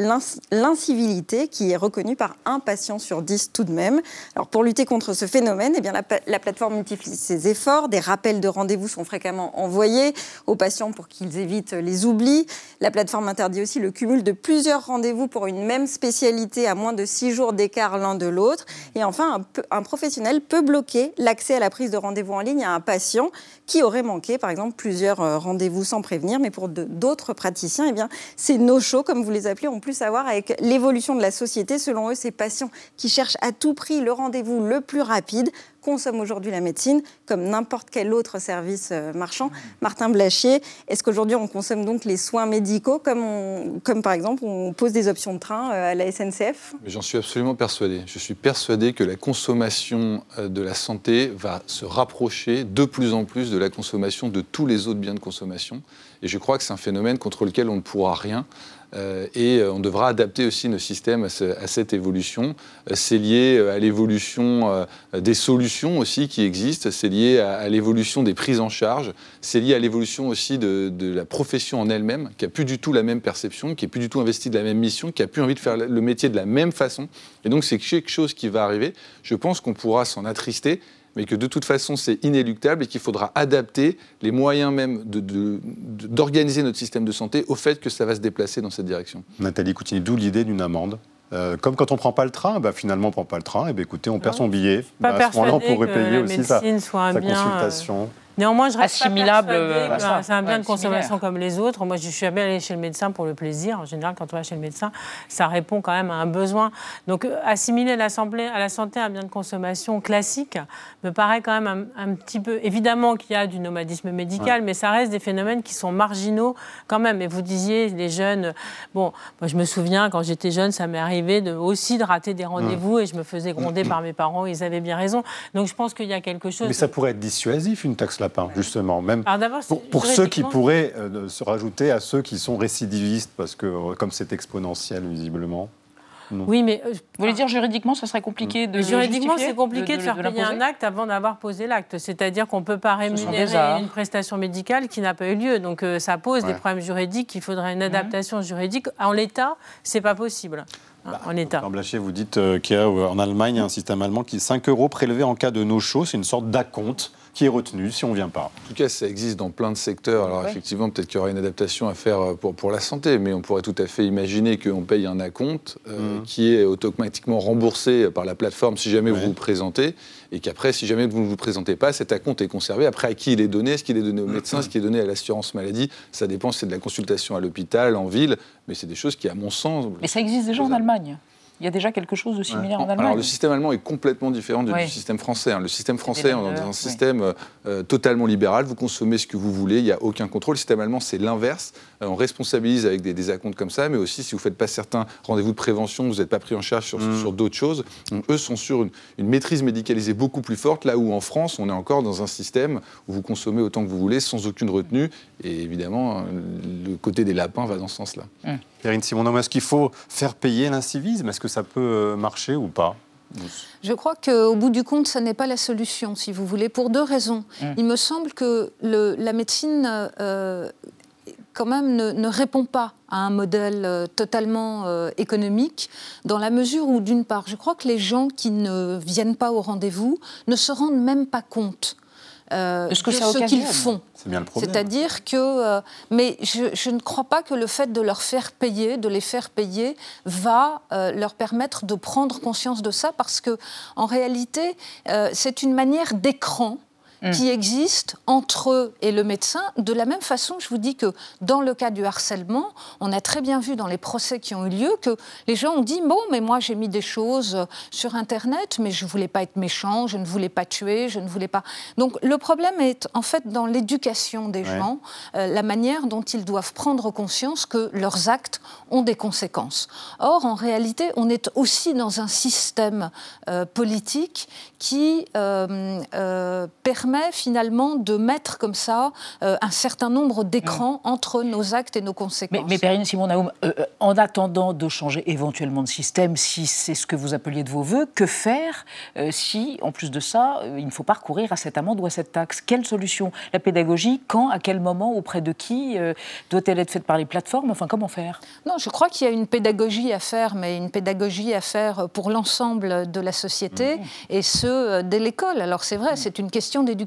l'incivilité 0.52 1.48
qui 1.48 1.72
est 1.72 1.76
reconnue 1.76 2.16
par 2.16 2.36
un 2.46 2.60
patient 2.60 3.00
sur 3.00 3.24
dix 3.24 3.52
tout 3.52 3.64
de 3.64 3.72
même. 3.72 4.00
Alors 4.36 4.48
pour 4.48 4.64
lutter 4.64 4.86
contre 4.86 5.14
ce 5.14 5.26
phénomène, 5.26 5.74
eh 5.76 5.82
bien 5.82 5.92
la, 5.92 6.04
la 6.28 6.40
plateforme 6.40 6.76
multiplie 6.76 7.16
ses 7.16 7.48
efforts. 7.48 7.90
Des 7.90 8.00
rappels 8.00 8.40
de 8.40 8.48
rendez-vous 8.48 8.88
sont 8.88 9.04
fréquemment 9.04 9.60
envoyés 9.60 10.14
aux 10.46 10.56
patients 10.56 10.92
pour 10.92 11.08
qu'ils 11.08 11.40
évitent 11.40 11.74
les 11.74 12.06
oublis. 12.06 12.46
La 12.80 12.92
plateforme 12.92 13.28
interdit 13.28 13.64
aussi 13.64 13.80
le 13.80 13.90
cumul 13.90 14.24
de 14.24 14.32
plusieurs 14.32 14.86
rendez-vous 14.86 15.28
pour 15.28 15.48
une 15.48 15.66
même 15.66 15.88
spécialité 15.88 16.68
à 16.68 16.76
moins 16.76 16.94
de 16.94 17.06
six 17.06 17.32
jours 17.32 17.54
d'écart 17.54 17.98
l'un 17.98 18.14
de 18.14 18.28
l'autre. 18.28 18.66
Et 18.94 19.04
enfin, 19.04 19.42
un, 19.72 19.78
un 19.78 19.82
professionnel 19.82 20.42
peut 20.42 20.62
bloquer 20.62 21.14
l'accès 21.18 21.56
à 21.56 21.60
la 21.60 21.72
prise 21.72 21.90
de 21.90 21.98
rendez-vous 21.98 22.34
en 22.34 22.42
ligne 22.42 22.64
à 22.64 22.72
un 22.72 22.80
patient 22.82 23.32
qui 23.66 23.82
aurait 23.82 24.04
manqué, 24.04 24.38
par 24.38 24.52
exemple, 24.52 24.76
plusieurs 24.76 25.22
euh, 25.22 25.38
rendez-vous 25.40 25.84
sans 25.84 26.02
prévenir, 26.02 26.40
mais 26.40 26.52
pour 26.52 26.70
de 26.70 26.83
d'autres 26.88 27.34
praticiens, 27.34 27.88
eh 27.88 27.92
bien, 27.92 28.10
ces 28.36 28.58
no-shows, 28.58 29.04
comme 29.04 29.24
vous 29.24 29.32
les 29.32 29.48
appelez, 29.48 29.68
ont 29.68 29.80
plus 29.80 30.02
à 30.02 30.10
voir 30.10 30.28
avec 30.28 30.56
l'évolution 30.60 31.16
de 31.16 31.22
la 31.22 31.32
société. 31.32 31.80
Selon 31.80 32.10
eux, 32.10 32.16
ces 32.16 32.32
patients 32.32 32.72
qui 32.98 33.10
cherchent 33.10 33.38
à 33.42 33.52
tout 33.52 33.74
prix 33.74 34.02
le 34.02 34.12
rendez-vous 34.12 34.66
le 34.66 34.82
plus 34.82 35.02
rapide 35.02 35.52
consomme 35.84 36.20
aujourd'hui 36.20 36.50
la 36.50 36.62
médecine 36.62 37.04
comme 37.26 37.44
n'importe 37.44 37.90
quel 37.92 38.14
autre 38.14 38.40
service 38.40 38.90
euh, 38.92 39.14
marchand. 39.14 39.52
Martin 39.82 40.10
Blachier, 40.10 40.62
est-ce 40.88 41.04
qu'aujourd'hui 41.04 41.36
on 41.36 41.48
consomme 41.48 41.86
donc 41.86 42.06
les 42.06 42.18
soins 42.18 42.46
médicaux 42.46 43.00
comme, 43.00 43.80
comme 43.84 44.02
par 44.02 44.14
exemple 44.14 44.44
on 44.46 44.74
pose 44.74 44.94
des 44.94 45.08
options 45.08 45.34
de 45.34 45.40
train 45.40 45.72
euh, 45.72 45.92
à 45.92 45.96
la 45.96 46.12
SNCF 46.12 46.74
J'en 46.86 47.02
suis 47.02 47.18
absolument 47.18 47.56
persuadé. 47.56 48.02
Je 48.08 48.18
suis 48.18 48.34
persuadé 48.34 48.94
que 48.94 49.04
la 49.04 49.16
consommation 49.16 50.24
euh, 50.40 50.48
de 50.48 50.62
la 50.62 50.74
santé 50.74 51.32
va 51.36 51.62
se 51.68 51.86
rapprocher 51.86 52.64
de 52.64 52.86
plus 52.86 53.14
en 53.14 53.26
plus 53.26 53.52
de 53.52 53.58
la 53.58 53.70
consommation 53.70 54.30
de 54.30 54.42
tous 54.42 54.66
les 54.66 54.88
autres 54.88 55.00
biens 55.00 55.14
de 55.14 55.20
consommation. 55.20 55.82
Et 56.24 56.28
je 56.28 56.38
crois 56.40 56.58
que 56.58 56.64
c'est 56.64 56.74
un 56.74 56.78
phénomène 56.78 57.20
contre 57.20 57.46
lequel 57.46 57.70
on 57.70 57.76
ne 57.76 57.82
pourra 57.82 58.16
rien. 58.16 58.46
Euh, 58.96 59.28
et 59.34 59.58
euh, 59.58 59.74
on 59.74 59.80
devra 59.80 60.08
adapter 60.08 60.46
aussi 60.46 60.70
nos 60.70 60.78
systèmes 60.78 61.24
à, 61.26 61.68
cette 61.68 61.94
évolution. 61.94 62.56
Euh, 62.90 62.96
c'est 62.96 63.18
lié 63.18 63.60
à 63.60 63.80
l'évolution 63.80 64.86
des 65.14 65.34
solutions 65.34 66.00
aussi 66.00 66.28
qui 66.28 66.44
existent, 66.44 66.92
c'est 66.92 67.10
lié 67.10 67.40
à, 67.40 67.68
l'évolution 67.70 68.24
des 68.24 68.34
prises 68.34 68.60
en 68.60 68.70
charge, 68.70 69.14
c'est 69.42 69.60
lié 69.60 69.74
à 69.74 69.80
l'évolution 69.80 70.30
aussi 70.30 70.58
de, 70.58 70.92
la 71.14 71.26
profession 71.26 71.82
en 71.82 71.90
elle-même, 71.90 72.30
qui 72.38 72.46
a 72.46 72.50
plus 72.50 72.66
du 72.66 72.80
tout 72.80 72.94
la 72.94 73.04
même 73.04 73.22
perception, 73.22 73.76
qui 73.76 73.86
est 73.86 73.88
plus 73.88 74.00
du 74.00 74.10
tout 74.10 74.22
investie 74.22 74.50
de 74.50 74.58
la 74.58 74.64
même 74.64 74.78
mission, 74.78 75.12
qui 75.12 75.24
a 75.24 75.28
plus 75.28 75.42
envie 75.42 75.56
de 75.56 75.60
faire 75.60 75.76
le 75.76 76.02
métier 76.02 76.30
de 76.30 76.36
la 76.36 76.46
même 76.46 76.72
façon. 76.72 77.08
Et 77.46 77.50
donc 77.50 77.64
c'est 77.64 77.78
quelque 77.78 78.10
chose 78.10 78.34
qui 78.34 78.48
va 78.48 78.64
arriver. 78.64 78.94
Je 79.24 79.36
pense 79.36 79.60
qu'on 79.60 79.74
pourra 79.74 80.06
s'en 80.06 80.26
attrister 80.26 80.80
mais 81.16 81.26
que 81.26 81.36
de 81.36 81.48
toute 81.48 81.66
façon 81.66 81.96
c'est 81.96 82.24
inéluctable 82.24 82.84
et 82.84 82.88
qu'il 82.88 83.02
faudra 83.02 83.32
adapter 83.36 83.98
les 84.22 84.32
moyens 84.32 84.74
même 84.74 85.04
d'organiser 85.06 86.62
de, 86.62 86.68
notre 86.68 86.78
système 86.78 87.06
de 87.06 87.12
santé 87.12 87.46
au 87.48 87.56
fait 87.56 87.80
que 87.80 87.90
ça 87.90 88.06
va 88.06 88.16
se 88.16 88.20
déplacer 88.20 88.62
dans 88.62 88.70
cette 88.70 88.86
direction. 88.86 89.24
Nathalie 89.40 89.74
Coutini, 89.74 90.02
d'où 90.02 90.16
l'idée 90.16 90.44
d'une 90.44 90.62
amende 90.62 91.00
euh, 91.32 91.58
comme 91.58 91.76
quand 91.76 91.92
on 91.92 91.96
ne 91.96 92.00
prend 92.00 92.12
pas 92.12 92.26
le 92.26 92.32
train, 92.32 92.60
bah, 92.60 92.72
finalement 92.74 93.08
on 93.08 93.10
ne 93.10 93.14
prend 93.14 93.26
pas 93.26 93.38
le 93.38 93.44
train, 93.44 93.68
et 93.68 93.74
bah, 93.74 93.82
écoutez, 93.82 94.12
on 94.12 94.20
perd 94.20 94.36
son 94.36 94.48
billet. 94.48 94.86
Pas 95.02 95.14
bah, 95.14 95.28
à 95.28 95.32
ce 95.32 95.38
moment-là, 95.38 95.56
on 95.56 95.60
pourrait 95.60 95.92
payer 95.92 96.20
aussi 96.20 96.44
sa, 96.44 96.60
sa 96.60 96.66
euh, 96.66 97.14
consultation. 97.14 98.10
Néanmoins, 98.38 98.70
je 98.70 98.78
reste 98.78 99.02
assimilable. 99.02 99.50
Euh, 99.52 99.98
c'est 100.22 100.34
un 100.34 100.42
bien 100.42 100.60
de 100.60 100.66
consommation 100.66 101.20
comme 101.20 101.38
les 101.38 101.60
autres. 101.60 101.86
Moi, 101.86 101.98
je 101.98 102.10
suis 102.10 102.30
bien 102.32 102.46
allée 102.46 102.60
chez 102.60 102.74
le 102.74 102.80
médecin 102.80 103.12
pour 103.12 103.26
le 103.26 103.36
plaisir. 103.36 103.80
En 103.80 103.86
général, 103.86 104.16
quand 104.18 104.34
on 104.34 104.36
va 104.36 104.44
chez 104.44 104.56
le 104.56 104.62
médecin, 104.62 104.92
ça 105.28 105.48
répond 105.48 105.82
quand 105.82 105.92
même 105.92 106.10
à 106.10 106.16
un 106.16 106.26
besoin. 106.26 106.72
Donc, 107.08 107.26
euh, 107.26 107.38
assimiler 107.46 107.92
à 107.92 107.96
la 107.96 108.70
santé 108.70 109.00
un 109.00 109.10
bien 109.10 109.22
de 109.22 109.30
consommation 109.30 110.02
classique 110.02 110.58
me 111.04 111.12
paraît 111.12 111.42
quand 111.42 111.60
même 111.60 111.88
un, 111.96 112.16
petit 112.16 112.40
peu. 112.40 112.60
Évidemment 112.64 113.16
qu'il 113.16 113.34
y 113.34 113.36
a 113.36 113.46
du 113.46 113.60
nomadisme 113.60 114.12
médical, 114.12 114.64
mais 114.64 114.74
ça 114.74 114.90
reste 114.90 115.12
des 115.12 115.20
phénomènes 115.20 115.62
qui 115.62 115.74
sont 115.74 115.92
marginaux 115.92 116.56
quand 116.88 117.00
même. 117.00 117.22
Et 117.22 117.28
vous 117.28 117.42
disiez, 117.42 117.90
les 117.90 118.10
jeunes. 118.10 118.54
Bon, 118.96 119.14
moi, 119.42 119.48
je 119.48 119.56
me 119.56 119.66
souviens 119.66 120.10
quand 120.10 120.24
j'étais 120.24 120.50
jeune, 120.50 120.72
ça 120.72 120.88
m'est 120.88 120.98
arrivé 120.98 121.42
de, 121.42 121.54
aussi 121.54 121.98
de 122.00 122.04
rater 122.04 122.34
des 122.34 122.46
rendez-vous 122.46 123.00
et 123.00 123.06
je 123.06 123.16
me 123.16 123.24
faisais 123.24 123.54
gronder 123.54 123.84
par 123.84 124.02
mes 124.02 124.14
parents. 124.14 124.48
Ils 124.48 124.64
avaient 124.64 124.82
bien 124.82 124.98
raison. 124.98 125.24
Donc, 125.54 125.68
je 125.68 125.76
pense 125.76 125.94
qu'il 125.94 126.08
y 126.08 126.14
a 126.14 126.22
quelque 126.22 126.50
chose. 126.50 126.68
Mais 126.68 126.74
ça 126.74 126.88
pourrait 126.88 127.12
être 127.12 127.20
dissuasif, 127.20 127.84
une 127.84 127.96
taxe 127.96 128.20
lapin, 128.24 128.50
justement. 128.56 129.02
Même 129.02 129.24
pour, 129.92 130.06
ceux 130.06 130.28
qui 130.28 130.44
pourraient 130.44 130.94
euh, 130.98 131.28
se 131.28 131.44
rajouter 131.44 131.92
à 131.92 132.00
ceux 132.00 132.22
qui 132.22 132.40
sont 132.40 132.58
récidivistes, 132.58 133.32
parce 133.36 133.56
que 133.56 133.66
euh, 133.66 133.96
comme 133.96 134.12
c'est 134.12 134.34
exponentiel, 134.34 135.04
visiblement. 135.08 135.70
Oui, 136.32 136.64
mais 136.64 136.82
euh, 136.86 136.94
vous 136.94 137.00
voulez 137.20 137.34
dire 137.34 137.48
juridiquement, 137.48 137.94
ça 137.94 138.08
serait 138.08 138.22
compliqué 138.22 138.66
de 138.66 138.82
Juridiquement, 138.82 139.36
c'est 139.38 139.54
compliqué 139.54 139.98
de, 139.98 140.02
faire 140.02 140.16
payer 140.16 140.42
un 140.42 140.62
acte 140.62 140.84
avant 140.84 141.06
d'avoir 141.06 141.38
posé 141.38 141.68
l'acte. 141.68 142.00
C'est-à-dire 142.00 142.48
qu'on 142.48 142.62
ne 142.62 142.66
peut 142.66 142.80
pas 142.80 142.96
rémunérer 142.96 143.56
une 143.80 143.90
prestation 143.90 144.38
médicale 144.38 144.88
qui 144.88 145.02
n'a 145.02 145.14
pas 145.14 145.28
eu 145.28 145.36
lieu. 145.36 145.60
Donc 145.60 145.86
ça 146.00 146.18
pose 146.18 146.44
des 146.44 146.54
problèmes 146.54 146.82
juridiques. 146.82 147.36
Il 147.36 147.42
faudrait 147.42 147.74
une 147.74 147.80
mhm. 147.80 147.86
adaptation 147.86 148.42
juridique. 148.42 148.88
En 149.00 149.12
l'état, 149.12 149.58
c'est 149.84 150.02
pas 150.02 150.16
possible. 150.16 150.66
Hein, 151.06 151.12
bah, 151.12 151.22
en 151.26 151.36
état. 151.36 151.62
Blachier, 151.70 152.00
vous 152.00 152.14
dites 152.14 152.40
qu'il 152.62 152.78
y 152.78 152.80
a 152.80 152.90
en 152.90 153.20
Allemagne 153.20 153.60
un 153.60 153.70
système 153.70 154.02
allemand 154.02 154.24
qui 154.24 154.40
5 154.40 154.70
euros 154.70 154.90
prélevés 154.90 155.24
en 155.24 155.36
cas 155.36 155.52
de 155.52 155.64
no-show, 155.64 156.06
c'est 156.06 156.18
une 156.18 156.24
sorte 156.24 156.50
d'acompte 156.50 157.12
qui 157.34 157.46
est 157.46 157.50
retenu 157.50 157.92
si 157.92 158.06
on 158.06 158.10
ne 158.10 158.16
vient 158.16 158.30
pas. 158.30 158.52
En 158.66 158.68
tout 158.68 158.76
cas, 158.76 158.90
ça 158.90 159.08
existe 159.08 159.38
dans 159.38 159.50
plein 159.50 159.72
de 159.72 159.78
secteurs. 159.78 160.26
Alors 160.26 160.48
effectivement, 160.48 160.90
peut-être 160.90 161.08
qu'il 161.08 161.18
y 161.18 161.20
aura 161.20 161.32
une 161.32 161.38
adaptation 161.38 161.88
à 161.88 161.96
faire 161.96 162.20
euh, 162.22 162.34
pour, 162.36 162.54
pour 162.54 162.72
la 162.72 162.80
santé, 162.80 163.18
mais 163.18 163.34
on 163.34 163.42
pourrait 163.42 163.64
tout 163.64 163.76
à 163.78 163.88
fait 163.88 164.06
imaginer 164.06 164.58
qu'on 164.58 164.82
paye 164.82 165.08
un 165.08 165.20
acompte 165.20 165.80
euh, 165.88 166.20
mmh. 166.20 166.24
qui 166.24 166.54
est 166.54 166.64
automatiquement 166.64 167.40
remboursé 167.40 168.12
par 168.12 168.26
la 168.26 168.36
plateforme 168.36 168.78
si 168.78 168.90
jamais 168.92 169.12
vous 169.12 169.22
vous 169.22 169.34
présentez, 169.34 169.96
et 170.32 170.40
qu'après, 170.40 170.74
si 170.74 170.88
jamais 170.88 171.08
vous 171.08 171.20
ne 171.20 171.26
vous 171.26 171.36
présentez 171.36 171.76
pas, 171.76 171.92
cet 171.94 172.12
acompte 172.12 172.42
est 172.42 172.48
conservé. 172.48 172.86
Après, 172.86 173.08
à 173.08 173.14
qui 173.14 173.34
il 173.34 173.42
est 173.42 173.48
donné 173.48 173.72
Est-ce 173.72 173.84
qu'il 173.84 173.98
est 173.98 174.02
donné 174.02 174.22
au 174.22 174.28
médecin 174.28 174.60
Est-ce 174.60 174.70
qu'il 174.70 174.82
est 174.82 174.84
donné 174.84 175.00
à 175.00 175.06
l'assurance 175.06 175.54
maladie? 175.54 175.90
Ça 176.12 176.28
dépend, 176.28 176.52
c'est 176.52 176.66
de 176.66 176.72
la 176.72 176.80
consultation 176.80 177.36
à 177.36 177.40
l'hôpital, 177.40 177.96
en 177.96 178.08
ville, 178.08 178.38
mais 178.68 178.76
c'est 178.76 178.88
des 178.88 178.96
choses 178.96 179.16
qui, 179.16 179.28
à 179.30 179.36
mon 179.36 179.50
sens... 179.50 179.86
Mais 180.02 180.08
ça 180.08 180.20
existe 180.20 180.48
déjà 180.48 180.64
en 180.64 180.72
Allemagne 180.72 181.18
il 181.60 181.66
y 181.66 181.68
a 181.68 181.72
déjà 181.72 181.92
quelque 181.92 182.16
chose 182.16 182.38
de 182.38 182.44
similaire 182.44 182.80
en 182.80 182.90
Allemagne. 182.90 183.06
Alors, 183.06 183.16
le 183.16 183.24
système 183.24 183.52
allemand 183.52 183.72
est 183.72 183.78
complètement 183.78 184.32
différent 184.32 184.64
du, 184.64 184.74
système 184.88 185.20
français. 185.20 185.52
Hein. 185.52 185.60
Le 185.60 185.68
système 185.68 185.98
français, 185.98 186.34
on 186.34 186.52
est 186.52 186.56
dans 186.56 186.70
un 186.70 186.74
système 186.74 187.22
euh, 187.22 187.34
euh, 187.68 187.84
totalement 187.84 188.26
libéral. 188.26 188.66
Vous 188.66 188.76
consommez 188.76 189.18
ce 189.18 189.28
que 189.28 189.38
vous 189.38 189.54
voulez, 189.54 189.78
il 189.78 189.84
n'y 189.84 189.92
a 189.92 190.02
aucun 190.02 190.28
contrôle. 190.28 190.56
Le 190.56 190.58
système 190.58 190.80
allemand, 190.80 191.00
c'est 191.00 191.20
l'inverse. 191.20 191.74
Euh, 192.02 192.08
on 192.08 192.16
responsabilise 192.16 192.86
avec 192.86 193.02
des, 193.02 193.14
des 193.14 193.30
acomptes 193.30 193.56
comme 193.56 193.70
ça, 193.70 193.88
mais 193.88 193.98
aussi 193.98 194.24
si 194.24 194.32
vous 194.32 194.38
ne 194.38 194.42
faites 194.42 194.58
pas 194.58 194.68
certains 194.68 195.06
rendez-vous 195.24 195.52
de 195.52 195.56
prévention, 195.56 196.08
vous 196.08 196.16
n'êtes 196.16 196.30
pas 196.30 196.40
pris 196.40 196.56
en 196.56 196.62
charge 196.62 196.88
sur, 196.88 197.00
mm. 197.00 197.20
sur 197.20 197.32
d'autres 197.32 197.56
choses. 197.56 197.86
Donc, 198.12 198.26
eux 198.30 198.38
sont 198.38 198.56
sur 198.56 198.84
une, 198.84 198.90
une, 199.20 199.28
maîtrise 199.28 199.62
médicalisée 199.62 200.14
beaucoup 200.14 200.42
plus 200.42 200.58
forte, 200.58 200.86
là 200.86 200.98
où 200.98 201.14
en 201.14 201.22
France, 201.22 201.60
on 201.60 201.70
est 201.70 201.74
encore 201.74 202.02
dans 202.02 202.24
un 202.24 202.28
système 202.28 202.82
où 203.08 203.14
vous 203.14 203.22
consommez 203.22 203.62
autant 203.62 203.84
que 203.84 203.90
vous 203.90 204.00
voulez, 204.00 204.20
sans 204.20 204.48
aucune 204.48 204.72
retenue. 204.72 205.10
Et 205.44 205.62
évidemment, 205.62 206.26
le 206.86 206.96
côté 206.96 207.24
des 207.26 207.34
lapins 207.34 207.66
va 207.66 207.78
dans 207.78 207.88
ce 207.88 207.96
sens-là. 207.96 208.24
Mm. 208.44 208.56
Perrine 208.84 209.02
Simonon, 209.02 209.38
est-ce 209.38 209.50
qu'il 209.50 209.62
faut 209.62 209.92
faire 210.10 210.36
payer 210.36 210.70
l'incivisme? 210.70 211.30
Est-ce 211.30 211.40
que 211.40 211.48
ça 211.48 211.64
peut 211.64 211.80
euh, 211.80 212.16
marcher 212.18 212.56
ou 212.56 212.68
pas? 212.68 212.98
Je 213.82 213.94
crois 213.94 214.16
qu'au 214.16 214.56
bout 214.56 214.70
du 214.70 214.84
compte, 214.84 215.08
ça 215.08 215.22
n'est 215.22 215.34
pas 215.34 215.48
la 215.48 215.58
solution, 215.58 216.16
si 216.16 216.34
vous 216.34 216.46
voulez, 216.46 216.68
pour 216.68 216.90
deux 216.90 217.02
raisons. 217.02 217.46
Mm. 217.62 217.66
Il 217.78 217.86
me 217.86 217.96
semble 217.96 218.34
que 218.34 218.72
le, 218.82 219.16
la 219.18 219.32
médecine, 219.34 220.12
euh, 220.20 220.70
quand 221.54 221.66
même, 221.66 221.96
ne, 221.96 222.12
ne, 222.12 222.28
répond 222.28 222.66
pas 222.66 222.94
à 223.10 223.18
un 223.18 223.30
modèle 223.30 223.86
euh, 223.86 224.06
totalement 224.06 224.84
euh, 224.86 225.10
économique, 225.18 225.90
dans 226.26 226.38
la 226.38 226.50
mesure 226.50 226.88
où, 226.88 227.00
d'une 227.00 227.26
part, 227.26 227.46
je 227.48 227.56
crois 227.56 227.76
que 227.76 227.88
les 227.88 227.98
gens 227.98 228.28
qui 228.28 228.52
ne 228.52 229.00
viennent 229.00 229.38
pas 229.38 229.52
au 229.52 229.62
rendez-vous 229.62 230.20
ne 230.48 230.56
se 230.56 230.72
rendent 230.72 231.02
même 231.02 231.26
pas 231.26 231.42
compte 231.42 231.96
euh, 232.54 232.88
de 232.90 232.94
ce 232.96 233.46
qu'ils 233.46 233.64
font. 233.64 234.02
C'est 234.14 234.30
bien 234.30 234.40
le 234.40 234.46
problème. 234.46 234.72
C'est-à-dire 234.72 235.24
que, 235.24 235.36
euh, 235.36 235.82
mais 236.12 236.38
je, 236.42 236.66
je, 236.74 236.90
ne 236.90 237.00
crois 237.00 237.26
pas 237.26 237.44
que 237.44 237.54
le 237.54 237.68
fait 237.68 237.92
de 237.92 238.02
leur 238.02 238.22
faire 238.22 238.52
payer, 238.52 238.98
de 238.98 239.10
les 239.10 239.22
faire 239.22 239.50
payer, 239.50 239.98
va 240.26 240.82
euh, 240.92 241.12
leur 241.12 241.34
permettre 241.34 241.86
de 241.86 241.96
prendre 241.96 242.40
conscience 242.40 242.82
de 242.82 242.92
ça, 242.92 243.12
parce 243.12 243.42
que 243.42 243.58
en 243.96 244.06
réalité, 244.06 244.78
euh, 245.10 245.30
c'est 245.34 245.64
une 245.64 245.74
manière 245.74 246.14
d'écran 246.14 246.78
Mm. 247.24 247.32
qui 247.32 247.50
existe 247.50 248.18
entre 248.28 248.72
eux 248.72 248.94
et 249.02 249.14
le 249.14 249.24
médecin. 249.24 249.62
De 249.78 249.94
la 249.94 250.04
même 250.04 250.22
façon, 250.22 250.56
je 250.60 250.68
vous 250.68 250.78
dis 250.78 250.96
que 250.96 251.14
dans 251.40 251.62
le 251.62 251.74
cas 251.74 251.90
du 251.90 252.06
harcèlement, 252.06 252.72
on 253.00 253.14
a 253.14 253.22
très 253.22 253.40
bien 253.40 253.62
vu 253.62 253.78
dans 253.78 253.88
les 253.88 253.98
procès 253.98 254.42
qui 254.42 254.54
ont 254.56 254.66
eu 254.66 254.70
lieu 254.70 254.92
que 255.02 255.16
les 255.48 255.56
gens 255.56 255.72
ont 255.72 255.84
dit 255.84 256.02
bon, 256.02 256.18
mais 256.32 256.42
moi 256.42 256.60
j'ai 256.60 256.76
mis 256.76 256.90
des 256.90 257.02
choses 257.02 257.66
sur 257.92 258.16
Internet, 258.16 258.78
mais 258.78 258.92
je 258.92 259.06
voulais 259.06 259.30
pas 259.30 259.42
être 259.42 259.56
méchant, 259.56 260.06
je 260.06 260.18
ne 260.18 260.26
voulais 260.26 260.50
pas 260.50 260.66
tuer, 260.66 261.08
je 261.08 261.22
ne 261.22 261.28
voulais 261.30 261.48
pas. 261.48 261.64
Donc 261.98 262.18
le 262.22 262.38
problème 262.38 262.82
est 262.82 263.08
en 263.14 263.22
fait 263.22 263.48
dans 263.48 263.68
l'éducation 263.68 264.50
des 264.50 264.66
gens, 264.66 265.00
euh, 265.36 265.48
la 265.48 265.64
manière 265.64 266.08
dont 266.08 266.24
ils 266.24 266.44
doivent 266.44 266.74
prendre 266.74 267.10
conscience 267.10 267.66
que 267.66 267.90
leurs 267.94 268.28
actes 268.28 268.60
ont 268.92 269.02
des 269.02 269.16
conséquences. 269.16 269.88
Or, 270.20 270.46
en 270.46 270.56
réalité, 270.56 271.12
on 271.16 271.30
est 271.30 271.50
aussi 271.56 271.94
dans 271.94 272.20
un 272.20 272.28
système 272.28 273.12
euh, 273.48 273.64
politique 273.66 274.50
qui 274.78 275.26
euh, 275.38 276.02
euh 276.14 276.68
permet 277.14 277.32
finalement 277.32 277.96
de 277.96 278.18
mettre 278.18 278.58
comme 278.58 278.74
ça 278.74 279.12
euh, 279.44 279.58
un 279.62 279.70
certain 279.70 280.10
nombre 280.10 280.44
d'écrans 280.44 281.02
mm. 281.04 281.08
entre 281.08 281.44
nos 281.44 281.76
actes 281.76 281.96
et 281.96 282.02
nos 282.02 282.14
conséquences. 282.14 282.62
Mais, 282.62 282.66
mais 282.68 282.78
Perrine 282.78 283.06
Simon 283.06 283.28
Naoum, 283.28 283.52
euh, 283.64 283.72
euh, 283.80 283.86
en 284.00 284.18
attendant 284.18 284.74
de 284.74 284.90
changer 284.90 285.24
éventuellement 285.30 285.84
de 285.84 285.88
système, 285.88 286.36
si 286.38 286.68
c'est 286.68 286.96
ce 286.96 287.06
que 287.06 287.16
vous 287.16 287.34
appeliez 287.34 287.64
de 287.64 287.70
vos 287.70 287.82
voeux, 287.82 288.06
que 288.06 288.26
faire 288.26 288.86
si, 289.32 289.78
en 289.82 289.92
plus 289.92 290.12
de 290.12 290.20
ça, 290.20 290.62
il 290.78 290.86
ne 290.86 290.92
faut 290.92 291.04
pas 291.04 291.14
recourir 291.14 291.52
à 291.52 291.56
cette 291.56 291.78
amende 291.78 292.00
ou 292.00 292.06
à 292.06 292.10
cette 292.10 292.32
taxe? 292.32 292.62
Quelle 292.62 292.86
solution? 292.86 293.32
La 293.54 293.60
pédagogie, 293.60 294.22
quand, 294.28 294.50
à 294.50 294.60
quel 294.60 294.80
moment, 294.80 295.14
auprès 295.14 295.42
de 295.42 295.52
qui 295.52 295.98
Doit-elle 296.50 296.80
être 296.80 296.92
faite 296.92 297.04
par 297.04 297.18
les 297.18 297.26
plateformes? 297.26 297.72
Enfin, 297.72 297.88
comment 297.88 298.08
faire? 298.08 298.42
Non, 298.66 298.76
je 298.78 298.90
crois 298.90 299.10
qu'il 299.10 299.28
y 299.28 299.30
a 299.30 299.34
une 299.34 299.48
pédagogie 299.48 300.12
à 300.14 300.20
faire, 300.20 300.56
mais 300.56 300.78
une 300.78 300.90
pédagogie 300.90 301.54
à 301.54 301.62
faire 301.62 302.10
pour 302.10 302.30
l'ensemble 302.30 303.10
de 303.10 303.20
la 303.20 303.32
société, 303.32 303.98
mm. 303.98 304.02
et 304.30 304.42
ce, 304.42 305.02
dès 305.02 305.20
l'école. 305.20 305.62
Alors 305.62 305.84
c'est 305.84 305.98
vrai, 305.98 306.14
mm. 306.14 306.18
c'est 306.18 306.40
une 306.40 306.52
question 306.52 306.84
d'éducation 306.84 307.03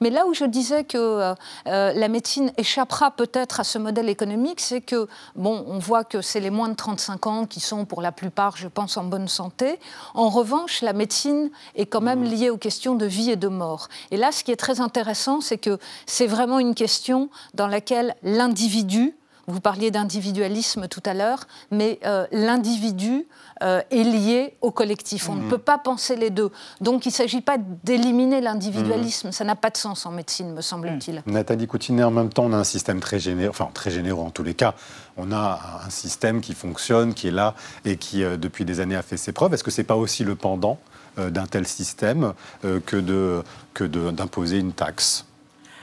mais 0.00 0.10
là 0.10 0.26
où 0.26 0.34
je 0.34 0.44
disais 0.44 0.84
que 0.84 0.98
euh, 0.98 1.34
euh, 1.66 1.92
la 1.92 2.08
médecine 2.08 2.52
échappera 2.56 3.10
peut-être 3.10 3.60
à 3.60 3.64
ce 3.64 3.78
modèle 3.78 4.08
économique, 4.08 4.60
c'est 4.60 4.80
que, 4.80 5.08
bon, 5.36 5.64
on 5.66 5.78
voit 5.78 6.04
que 6.04 6.20
c'est 6.20 6.40
les 6.40 6.50
moins 6.50 6.68
de 6.68 6.74
35 6.74 7.26
ans 7.26 7.46
qui 7.46 7.60
sont 7.60 7.84
pour 7.84 8.02
la 8.02 8.12
plupart, 8.12 8.56
je 8.56 8.68
pense, 8.68 8.96
en 8.96 9.04
bonne 9.04 9.28
santé. 9.28 9.78
En 10.14 10.28
revanche, 10.28 10.82
la 10.82 10.92
médecine 10.92 11.50
est 11.74 11.86
quand 11.86 12.00
même 12.00 12.20
mmh. 12.20 12.30
liée 12.30 12.50
aux 12.50 12.56
questions 12.56 12.94
de 12.94 13.06
vie 13.06 13.30
et 13.30 13.36
de 13.36 13.48
mort. 13.48 13.88
Et 14.10 14.16
là, 14.16 14.32
ce 14.32 14.44
qui 14.44 14.52
est 14.52 14.56
très 14.56 14.80
intéressant, 14.80 15.40
c'est 15.40 15.58
que 15.58 15.78
c'est 16.06 16.26
vraiment 16.26 16.58
une 16.58 16.74
question 16.74 17.30
dans 17.54 17.66
laquelle 17.66 18.16
l'individu, 18.22 19.14
vous 19.48 19.60
parliez 19.60 19.90
d'individualisme 19.90 20.88
tout 20.88 21.02
à 21.04 21.14
l'heure, 21.14 21.46
mais 21.70 21.98
euh, 22.04 22.26
l'individu 22.30 23.26
euh, 23.62 23.80
est 23.90 24.04
lié 24.04 24.54
au 24.60 24.70
collectif. 24.70 25.28
On 25.28 25.34
ne 25.34 25.42
mhm. 25.42 25.48
peut 25.48 25.58
pas 25.58 25.78
penser 25.78 26.16
les 26.16 26.30
deux. 26.30 26.50
Donc 26.80 27.06
il 27.06 27.08
ne 27.08 27.14
s'agit 27.14 27.40
pas 27.40 27.56
d'éliminer 27.82 28.40
l'individualisme. 28.40 29.28
Mhm. 29.28 29.32
Ça 29.32 29.44
n'a 29.44 29.56
pas 29.56 29.70
de 29.70 29.78
sens 29.78 30.04
en 30.06 30.12
médecine, 30.12 30.52
me 30.52 30.60
semble-t-il. 30.60 31.22
Mhm. 31.26 31.32
Nathalie 31.32 31.66
Coutinet, 31.66 32.04
en 32.04 32.10
même 32.10 32.28
temps, 32.28 32.44
on 32.44 32.52
a 32.52 32.58
un 32.58 32.64
système 32.64 33.00
très 33.00 33.18
généreux, 33.18 33.50
enfin 33.50 33.70
très 33.72 33.90
généreux 33.90 34.22
en 34.22 34.30
tous 34.30 34.42
les 34.42 34.54
cas. 34.54 34.74
On 35.16 35.32
a 35.32 35.82
un 35.86 35.90
système 35.90 36.40
qui 36.40 36.54
fonctionne, 36.54 37.14
qui 37.14 37.28
est 37.28 37.32
là 37.32 37.54
et 37.84 37.96
qui, 37.96 38.22
euh, 38.22 38.36
depuis 38.36 38.66
des 38.66 38.80
années, 38.80 38.96
a 38.96 39.02
fait 39.02 39.16
ses 39.16 39.32
preuves. 39.32 39.54
Est-ce 39.54 39.64
que 39.64 39.70
ce 39.70 39.80
n'est 39.80 39.86
pas 39.86 39.96
aussi 39.96 40.24
le 40.24 40.36
pendant 40.36 40.78
euh, 41.18 41.30
d'un 41.30 41.46
tel 41.46 41.66
système 41.66 42.34
que 42.62 43.00
d'imposer 43.00 43.44
que 43.72 43.84
de, 43.84 44.60
une 44.60 44.72
taxe? 44.72 45.24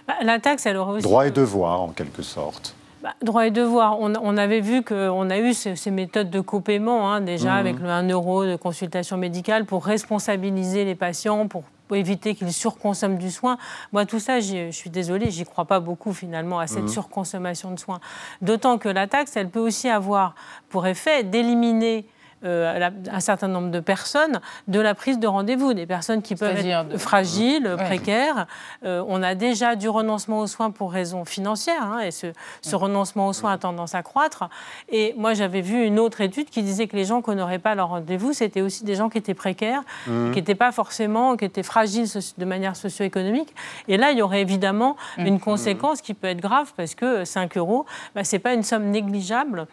Bah, 0.08 0.14
La 0.22 0.40
taxe, 0.40 0.68
elle 0.68 0.78
aurait 0.78 0.94
aussi... 0.94 1.04
Droit 1.04 1.26
et 1.26 1.32
devoir, 1.32 1.82
en 1.82 1.90
quelque 1.90 2.22
sorte. 2.22 2.76
Bah, 3.06 3.14
droit 3.22 3.46
et 3.46 3.52
devoir. 3.52 4.00
On, 4.00 4.36
avait 4.36 4.62
vu 4.62 4.82
qu'on 4.82 5.30
a 5.30 5.38
eu 5.38 5.54
ces, 5.54 5.92
méthodes 5.92 6.32
de 6.32 6.40
copaiement, 6.40 7.12
hein, 7.12 7.22
déjà, 7.22 7.52
mhm. 7.52 7.58
avec 7.60 7.80
le 7.80 7.88
1 7.88 8.10
euro 8.10 8.48
de 8.48 8.56
consultation 8.56 9.16
médicale 9.16 9.66
pour 9.66 9.86
responsabiliser 9.86 10.86
les 10.86 10.96
patients, 10.96 11.48
pour 11.48 11.66
éviter 11.92 12.34
qu'ils 12.34 12.52
surconsomment 12.52 13.20
du 13.20 13.30
soin. 13.30 13.60
Moi, 13.94 14.08
tout 14.08 14.20
ça, 14.20 14.40
je 14.40 14.72
suis 14.72 14.90
désolée, 14.90 15.30
j'y 15.30 15.44
crois 15.44 15.66
pas 15.66 15.80
beaucoup 15.80 16.14
finalement 16.14 16.58
à 16.58 16.66
cette 16.66 16.82
mhm. 16.82 16.88
surconsommation 16.88 17.70
de 17.70 17.80
soins. 17.80 18.00
D'autant 18.42 18.80
que 18.80 18.90
la 18.90 19.06
taxe, 19.06 19.38
elle 19.38 19.50
peut 19.50 19.60
aussi 19.60 19.88
avoir 19.88 20.34
pour 20.70 20.88
effet 20.88 21.24
d'éliminer 21.24 22.08
euh, 22.44 22.90
un 23.12 23.20
certain 23.22 23.48
nombre 23.48 23.72
de 23.72 23.80
personnes 23.80 24.40
de 24.68 24.80
la 24.80 24.94
prise 24.94 25.20
de 25.20 25.28
rendez-vous, 25.28 25.74
des 25.74 25.86
personnes 25.86 26.22
qui 26.22 26.36
peuvent 26.36 26.58
être 26.58 26.98
fragiles, 26.98 27.76
précaires. 27.78 28.46
Euh, 28.84 29.04
on 29.08 29.24
a 29.24 29.36
déjà 29.36 29.76
du 29.76 29.90
renoncement 29.90 30.40
aux 30.40 30.48
soins 30.48 30.70
pour 30.70 30.92
raisons 30.92 31.26
financières, 31.26 31.82
hein, 31.82 32.00
et 32.02 32.12
ce, 32.12 32.28
renoncement 32.76 33.28
aux 33.28 33.34
soins 33.34 33.54
a 33.54 33.58
tendance 33.58 33.96
à 33.96 34.04
croître. 34.04 34.50
Et 34.90 35.16
moi, 35.18 35.34
j'avais 35.34 35.62
vu 35.62 35.86
une 35.86 35.98
autre 35.98 36.22
étude 36.22 36.50
qui 36.50 36.62
disait 36.62 36.88
que 36.88 36.96
les 36.96 37.06
gens 37.06 37.22
qu'on 37.22 37.36
n'aurait 37.36 37.58
pas 37.58 37.74
leur 37.74 37.90
rendez-vous, 37.90 38.34
c'était 38.34 38.62
aussi 38.62 38.84
des 38.84 38.96
gens 38.96 39.10
qui 39.10 39.18
étaient 39.18 39.34
précaires, 39.34 39.82
mmh. 40.08 40.32
qui 40.32 40.38
n'étaient 40.38 40.56
pas 40.56 40.72
forcément, 40.72 41.38
qui 41.38 41.46
étaient 41.46 41.64
fragiles 41.64 42.08
de 42.38 42.46
manière 42.46 42.76
socio-économique. 42.76 43.56
Et 43.88 43.98
là, 43.98 44.12
il 44.12 44.18
y 44.18 44.22
aurait 44.22 44.42
évidemment 44.42 44.98
mmh. 45.18 45.26
une 45.26 45.40
conséquence 45.40 46.02
qui 46.02 46.14
peut 46.14 46.28
être 46.28 46.42
grave, 46.42 46.74
parce 46.76 46.96
que 46.96 47.24
5 47.24 47.58
euros, 47.58 47.86
bah, 48.14 48.24
ce 48.24 48.36
n'est 48.36 48.40
pas 48.40 48.54
une 48.54 48.64
somme 48.64 48.92
négligeable 48.92 49.68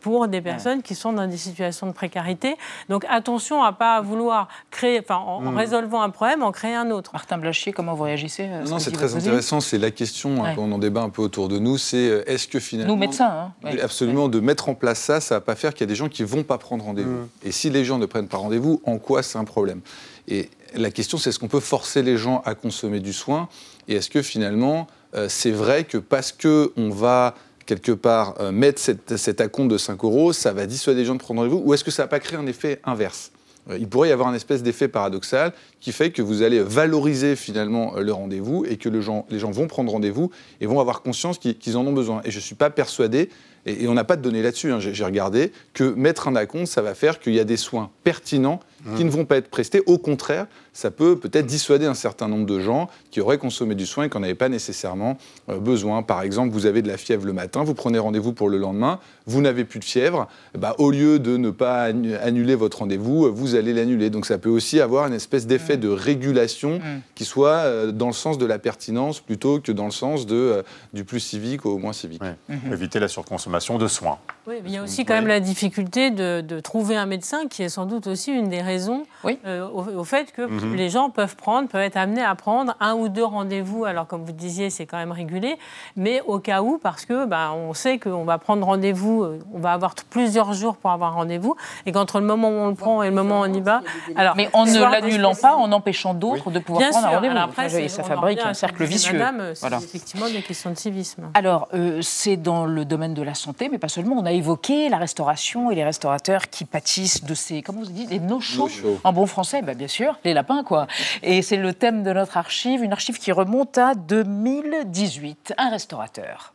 pour 0.00 0.28
des 0.28 0.40
personnes 0.40 0.82
qui 0.82 0.94
sont 0.94 1.12
dans 1.12 1.26
des 1.26 1.36
situations 1.36 1.86
de 1.86 1.92
précarité. 1.92 2.56
Donc 2.88 3.04
attention 3.08 3.62
à 3.62 3.72
pas 3.72 4.00
vouloir 4.00 4.48
créer, 4.70 5.00
enfin 5.00 5.16
en, 5.16 5.40
mm. 5.40 5.56
résolvant 5.56 6.02
un 6.02 6.10
problème, 6.10 6.42
en 6.42 6.52
créer 6.52 6.74
un 6.74 6.90
autre. 6.90 7.10
Martin 7.12 7.38
Blachier, 7.38 7.72
comment 7.72 7.94
vous 7.94 8.04
réagissez 8.04 8.48
Non, 8.68 8.78
c'est 8.78 8.90
très 8.90 9.14
intéressant. 9.14 9.60
C'est 9.60 9.78
la 9.78 9.90
question 9.90 10.44
hein, 10.44 10.54
qu'on 10.54 10.70
en 10.72 10.78
débat 10.78 11.02
un 11.02 11.10
peu 11.10 11.22
autour 11.22 11.48
de 11.48 11.58
nous. 11.58 11.78
C'est 11.78 12.08
euh, 12.08 12.30
est-ce 12.30 12.48
que 12.48 12.60
finalement, 12.60 12.94
nous 12.94 12.98
médecins, 12.98 13.52
hein, 13.64 13.76
absolument, 13.82 14.28
de 14.28 14.40
mettre 14.40 14.68
en 14.68 14.74
place 14.74 14.98
ça, 14.98 15.20
ça 15.20 15.36
va 15.36 15.40
pas 15.40 15.54
faire 15.54 15.72
qu'il 15.72 15.82
y 15.82 15.88
a 15.88 15.92
des 15.92 15.94
gens 15.94 16.08
qui 16.08 16.22
vont 16.22 16.42
pas 16.42 16.58
prendre 16.58 16.84
rendez-vous. 16.84 17.10
Mm. 17.10 17.28
Et 17.44 17.52
si 17.52 17.70
les 17.70 17.84
gens 17.84 17.98
ne 17.98 18.06
prennent 18.06 18.28
pas 18.28 18.38
rendez-vous, 18.38 18.80
en 18.84 18.98
quoi 18.98 19.22
c'est 19.22 19.38
un 19.38 19.44
problème? 19.44 19.80
Et 20.28 20.50
la 20.74 20.90
question, 20.90 21.18
c'est 21.18 21.30
est-ce 21.30 21.38
qu'on 21.38 21.48
peut 21.48 21.60
forcer 21.60 22.02
les 22.02 22.16
gens 22.16 22.42
à 22.44 22.54
consommer 22.54 23.00
du 23.00 23.12
soin? 23.12 23.48
Et 23.88 23.94
est-ce 23.94 24.10
que 24.10 24.22
finalement, 24.22 24.86
euh, 25.14 25.26
c'est 25.28 25.50
vrai 25.50 25.84
que 25.84 25.98
parce 25.98 26.32
que 26.32 26.72
on 26.76 26.90
va 26.90 27.34
quelque 27.66 27.92
part, 27.92 28.34
euh, 28.40 28.52
mettre 28.52 28.80
cet, 28.80 29.16
cet 29.16 29.40
acompte 29.40 29.70
de 29.70 29.78
5 29.78 30.02
euros, 30.04 30.32
ça 30.32 30.52
va 30.52 30.66
dissuader 30.66 31.00
les 31.00 31.06
gens 31.06 31.14
de 31.14 31.20
prendre 31.20 31.40
rendez-vous 31.40 31.62
Ou 31.64 31.74
est-ce 31.74 31.84
que 31.84 31.90
ça 31.90 32.02
va 32.02 32.08
pas 32.08 32.20
créer 32.20 32.38
un 32.38 32.46
effet 32.46 32.80
inverse? 32.84 33.32
Euh, 33.70 33.78
il 33.78 33.88
pourrait 33.88 34.08
y 34.08 34.12
avoir 34.12 34.28
un 34.28 34.34
espèce 34.34 34.62
d'effet 34.62 34.88
paradoxal 34.88 35.52
qui 35.80 35.92
fait 35.92 36.10
que 36.10 36.22
vous 36.22 36.42
allez 36.42 36.60
valoriser 36.60 37.36
finalement 37.36 37.94
le 37.98 38.12
rendez-vous 38.12 38.64
et 38.64 38.76
que 38.76 38.88
les 38.88 39.02
gens 39.02 39.50
vont 39.50 39.66
prendre 39.66 39.92
rendez-vous 39.92 40.30
et 40.60 40.66
vont 40.66 40.80
avoir 40.80 41.02
conscience 41.02 41.38
qu'ils 41.38 41.76
en 41.76 41.86
ont 41.86 41.92
besoin. 41.92 42.20
Et 42.24 42.30
je 42.30 42.36
ne 42.36 42.42
suis 42.42 42.54
pas 42.54 42.70
persuadé 42.70 43.28
et, 43.66 43.86
on 43.86 43.94
n'a 43.94 44.04
pas 44.04 44.16
de 44.16 44.22
données 44.22 44.42
là-dessus, 44.42 44.72
hein, 44.72 44.80
j'ai 44.80 45.04
regardé, 45.04 45.52
que 45.72 45.84
mettre 45.84 46.28
un 46.28 46.36
acompte, 46.36 46.66
ça 46.66 46.82
va 46.82 46.94
faire 46.94 47.20
qu'il 47.20 47.34
y 47.34 47.40
a 47.40 47.44
des 47.44 47.56
soins 47.56 47.90
pertinents 48.04 48.60
qui 48.96 49.04
ne 49.04 49.10
vont 49.10 49.24
pas 49.24 49.36
être 49.36 49.48
prestés. 49.48 49.82
Au 49.86 49.98
contraire, 49.98 50.46
ça 50.72 50.90
peut 50.90 51.16
peut-être 51.16 51.46
dissuader 51.46 51.86
un 51.86 51.94
certain 51.94 52.28
nombre 52.28 52.46
de 52.46 52.58
gens 52.58 52.88
qui 53.10 53.20
auraient 53.20 53.38
consommé 53.38 53.74
du 53.74 53.86
soin 53.86 54.04
et 54.04 54.10
qui 54.10 54.16
n'en 54.16 54.22
avaient 54.22 54.34
pas 54.34 54.48
nécessairement 54.48 55.18
euh, 55.48 55.58
besoin. 55.58 56.02
Par 56.02 56.22
exemple, 56.22 56.52
vous 56.52 56.66
avez 56.66 56.82
de 56.82 56.88
la 56.88 56.96
fièvre 56.96 57.26
le 57.26 57.32
matin, 57.32 57.62
vous 57.62 57.74
prenez 57.74 57.98
rendez-vous 57.98 58.32
pour 58.32 58.48
le 58.48 58.58
lendemain, 58.58 58.98
vous 59.26 59.40
n'avez 59.40 59.64
plus 59.64 59.78
de 59.78 59.84
fièvre, 59.84 60.28
bah, 60.56 60.74
au 60.78 60.90
lieu 60.90 61.18
de 61.18 61.36
ne 61.36 61.50
pas 61.50 61.82
annuler 62.22 62.54
votre 62.54 62.78
rendez-vous, 62.78 63.32
vous 63.32 63.54
allez 63.54 63.72
l'annuler. 63.72 64.10
Donc 64.10 64.26
ça 64.26 64.38
peut 64.38 64.48
aussi 64.48 64.80
avoir 64.80 65.06
une 65.06 65.14
espèce 65.14 65.46
d'effet 65.46 65.76
de 65.76 65.88
régulation 65.88 66.78
mm. 66.78 67.00
qui 67.14 67.24
soit 67.24 67.50
euh, 67.50 67.92
dans 67.92 68.08
le 68.08 68.12
sens 68.12 68.38
de 68.38 68.46
la 68.46 68.58
pertinence 68.58 69.20
plutôt 69.20 69.60
que 69.60 69.72
dans 69.72 69.86
le 69.86 69.90
sens 69.90 70.26
de, 70.26 70.34
euh, 70.34 70.62
du 70.92 71.04
plus 71.04 71.20
civique 71.20 71.66
au 71.66 71.78
moins 71.78 71.92
civique. 71.92 72.22
Mm-hmm. 72.22 72.72
Éviter 72.72 72.98
la 72.98 73.08
surconsommation 73.08 73.78
de 73.78 73.86
soins. 73.86 74.18
Oui, 74.46 74.56
il 74.64 74.72
y 74.72 74.76
a 74.76 74.82
aussi 74.82 75.04
quand 75.04 75.14
même 75.14 75.28
la 75.28 75.40
difficulté 75.40 76.10
de, 76.10 76.60
trouver 76.60 76.96
un 76.96 77.06
médecin 77.06 77.48
qui 77.48 77.62
est 77.62 77.68
sans 77.68 77.86
doute 77.86 78.06
aussi 78.06 78.30
une 78.32 78.48
des 78.48 78.62
raisons 78.72 79.04
au, 79.24 80.04
fait 80.04 80.32
que. 80.32 80.42
Mhm. 80.42 80.74
les 80.74 80.88
gens 80.88 81.10
peuvent 81.10 81.36
prendre, 81.36 81.68
peuvent 81.68 81.82
être 81.82 81.96
amenés 81.96 82.22
à 82.22 82.34
prendre 82.34 82.74
un 82.80 82.94
ou 82.94 83.08
deux 83.08 83.24
rendez-vous. 83.24 83.84
Alors, 83.84 84.06
comme 84.06 84.24
vous 84.24 84.32
disiez, 84.32 84.70
c'est 84.70 84.86
quand 84.86 84.96
même 84.96 85.12
régulé, 85.12 85.56
mais 85.96 86.22
au 86.26 86.38
cas 86.38 86.62
où, 86.62 86.78
parce 86.78 87.04
que 87.04 87.26
bah, 87.26 87.52
on 87.54 87.74
sait 87.74 87.98
qu'on 87.98 88.24
va 88.24 88.38
prendre 88.38 88.66
rendez-vous, 88.66 89.22
euh, 89.22 89.38
on 89.54 89.58
va 89.58 89.72
avoir 89.72 89.94
plusieurs 90.10 90.52
jours 90.52 90.76
pour 90.76 90.90
avoir 90.90 91.14
rendez-vous, 91.14 91.56
et 91.86 91.92
qu'entre 91.92 92.20
le 92.20 92.26
moment 92.26 92.48
où 92.48 92.60
on 92.66 92.68
le 92.68 92.74
prend 92.74 93.02
et 93.02 93.08
le 93.08 93.14
moment 93.14 93.40
où 93.40 93.44
on 93.44 93.52
y 93.52 93.60
va. 93.60 93.82
Alors, 94.16 94.34
mais 94.36 94.48
en 94.52 94.64
ne 94.66 94.78
l'annulant 94.78 95.34
pas, 95.34 95.56
en 95.56 95.70
empêchant 95.72 96.14
d'autres 96.14 96.50
de 96.50 96.58
pouvoir 96.58 96.90
prendre 96.90 97.06
un 97.06 97.10
rendez-vous. 97.10 97.36
Après, 97.36 97.88
ça 97.88 98.02
fabrique 98.02 98.40
un 98.40 98.54
cercle 98.54 98.84
vicieux. 98.84 99.20
c'est 99.54 99.72
effectivement 99.72 100.26
des 100.26 100.42
questions 100.42 100.70
de 100.70 100.76
civisme. 100.76 101.30
Alors, 101.34 101.68
euh, 101.74 102.00
c'est 102.02 102.36
dans 102.36 102.64
le 102.64 102.84
domaine 102.84 103.14
de 103.14 103.22
la 103.22 103.34
santé, 103.34 103.68
mais 103.70 103.78
pas 103.78 103.88
seulement. 103.88 104.16
On 104.18 104.26
a 104.26 104.32
évoqué 104.32 104.88
la 104.88 104.98
restauration 104.98 105.70
et 105.70 105.74
les 105.74 105.84
restaurateurs 105.84 106.48
qui 106.48 106.64
pâtissent 106.64 107.24
de 107.24 107.34
ces, 107.34 107.62
comment 107.62 107.80
vous 107.80 107.86
dites, 107.86 108.08
des 108.08 108.20
no-shows 108.20 108.61
en 109.04 109.12
bon 109.12 109.26
français, 109.26 109.62
bah, 109.62 109.74
bien 109.74 109.88
sûr, 109.88 110.18
les 110.24 110.34
lapins, 110.34 110.64
quoi. 110.64 110.86
Et 111.22 111.42
c'est 111.42 111.56
le 111.56 111.72
thème 111.72 112.02
de 112.02 112.12
notre 112.12 112.36
archive, 112.36 112.82
une 112.82 112.92
archive 112.92 113.18
qui 113.18 113.32
remonte 113.32 113.78
à 113.78 113.94
2018. 113.94 115.54
Un 115.58 115.70
restaurateur. 115.70 116.54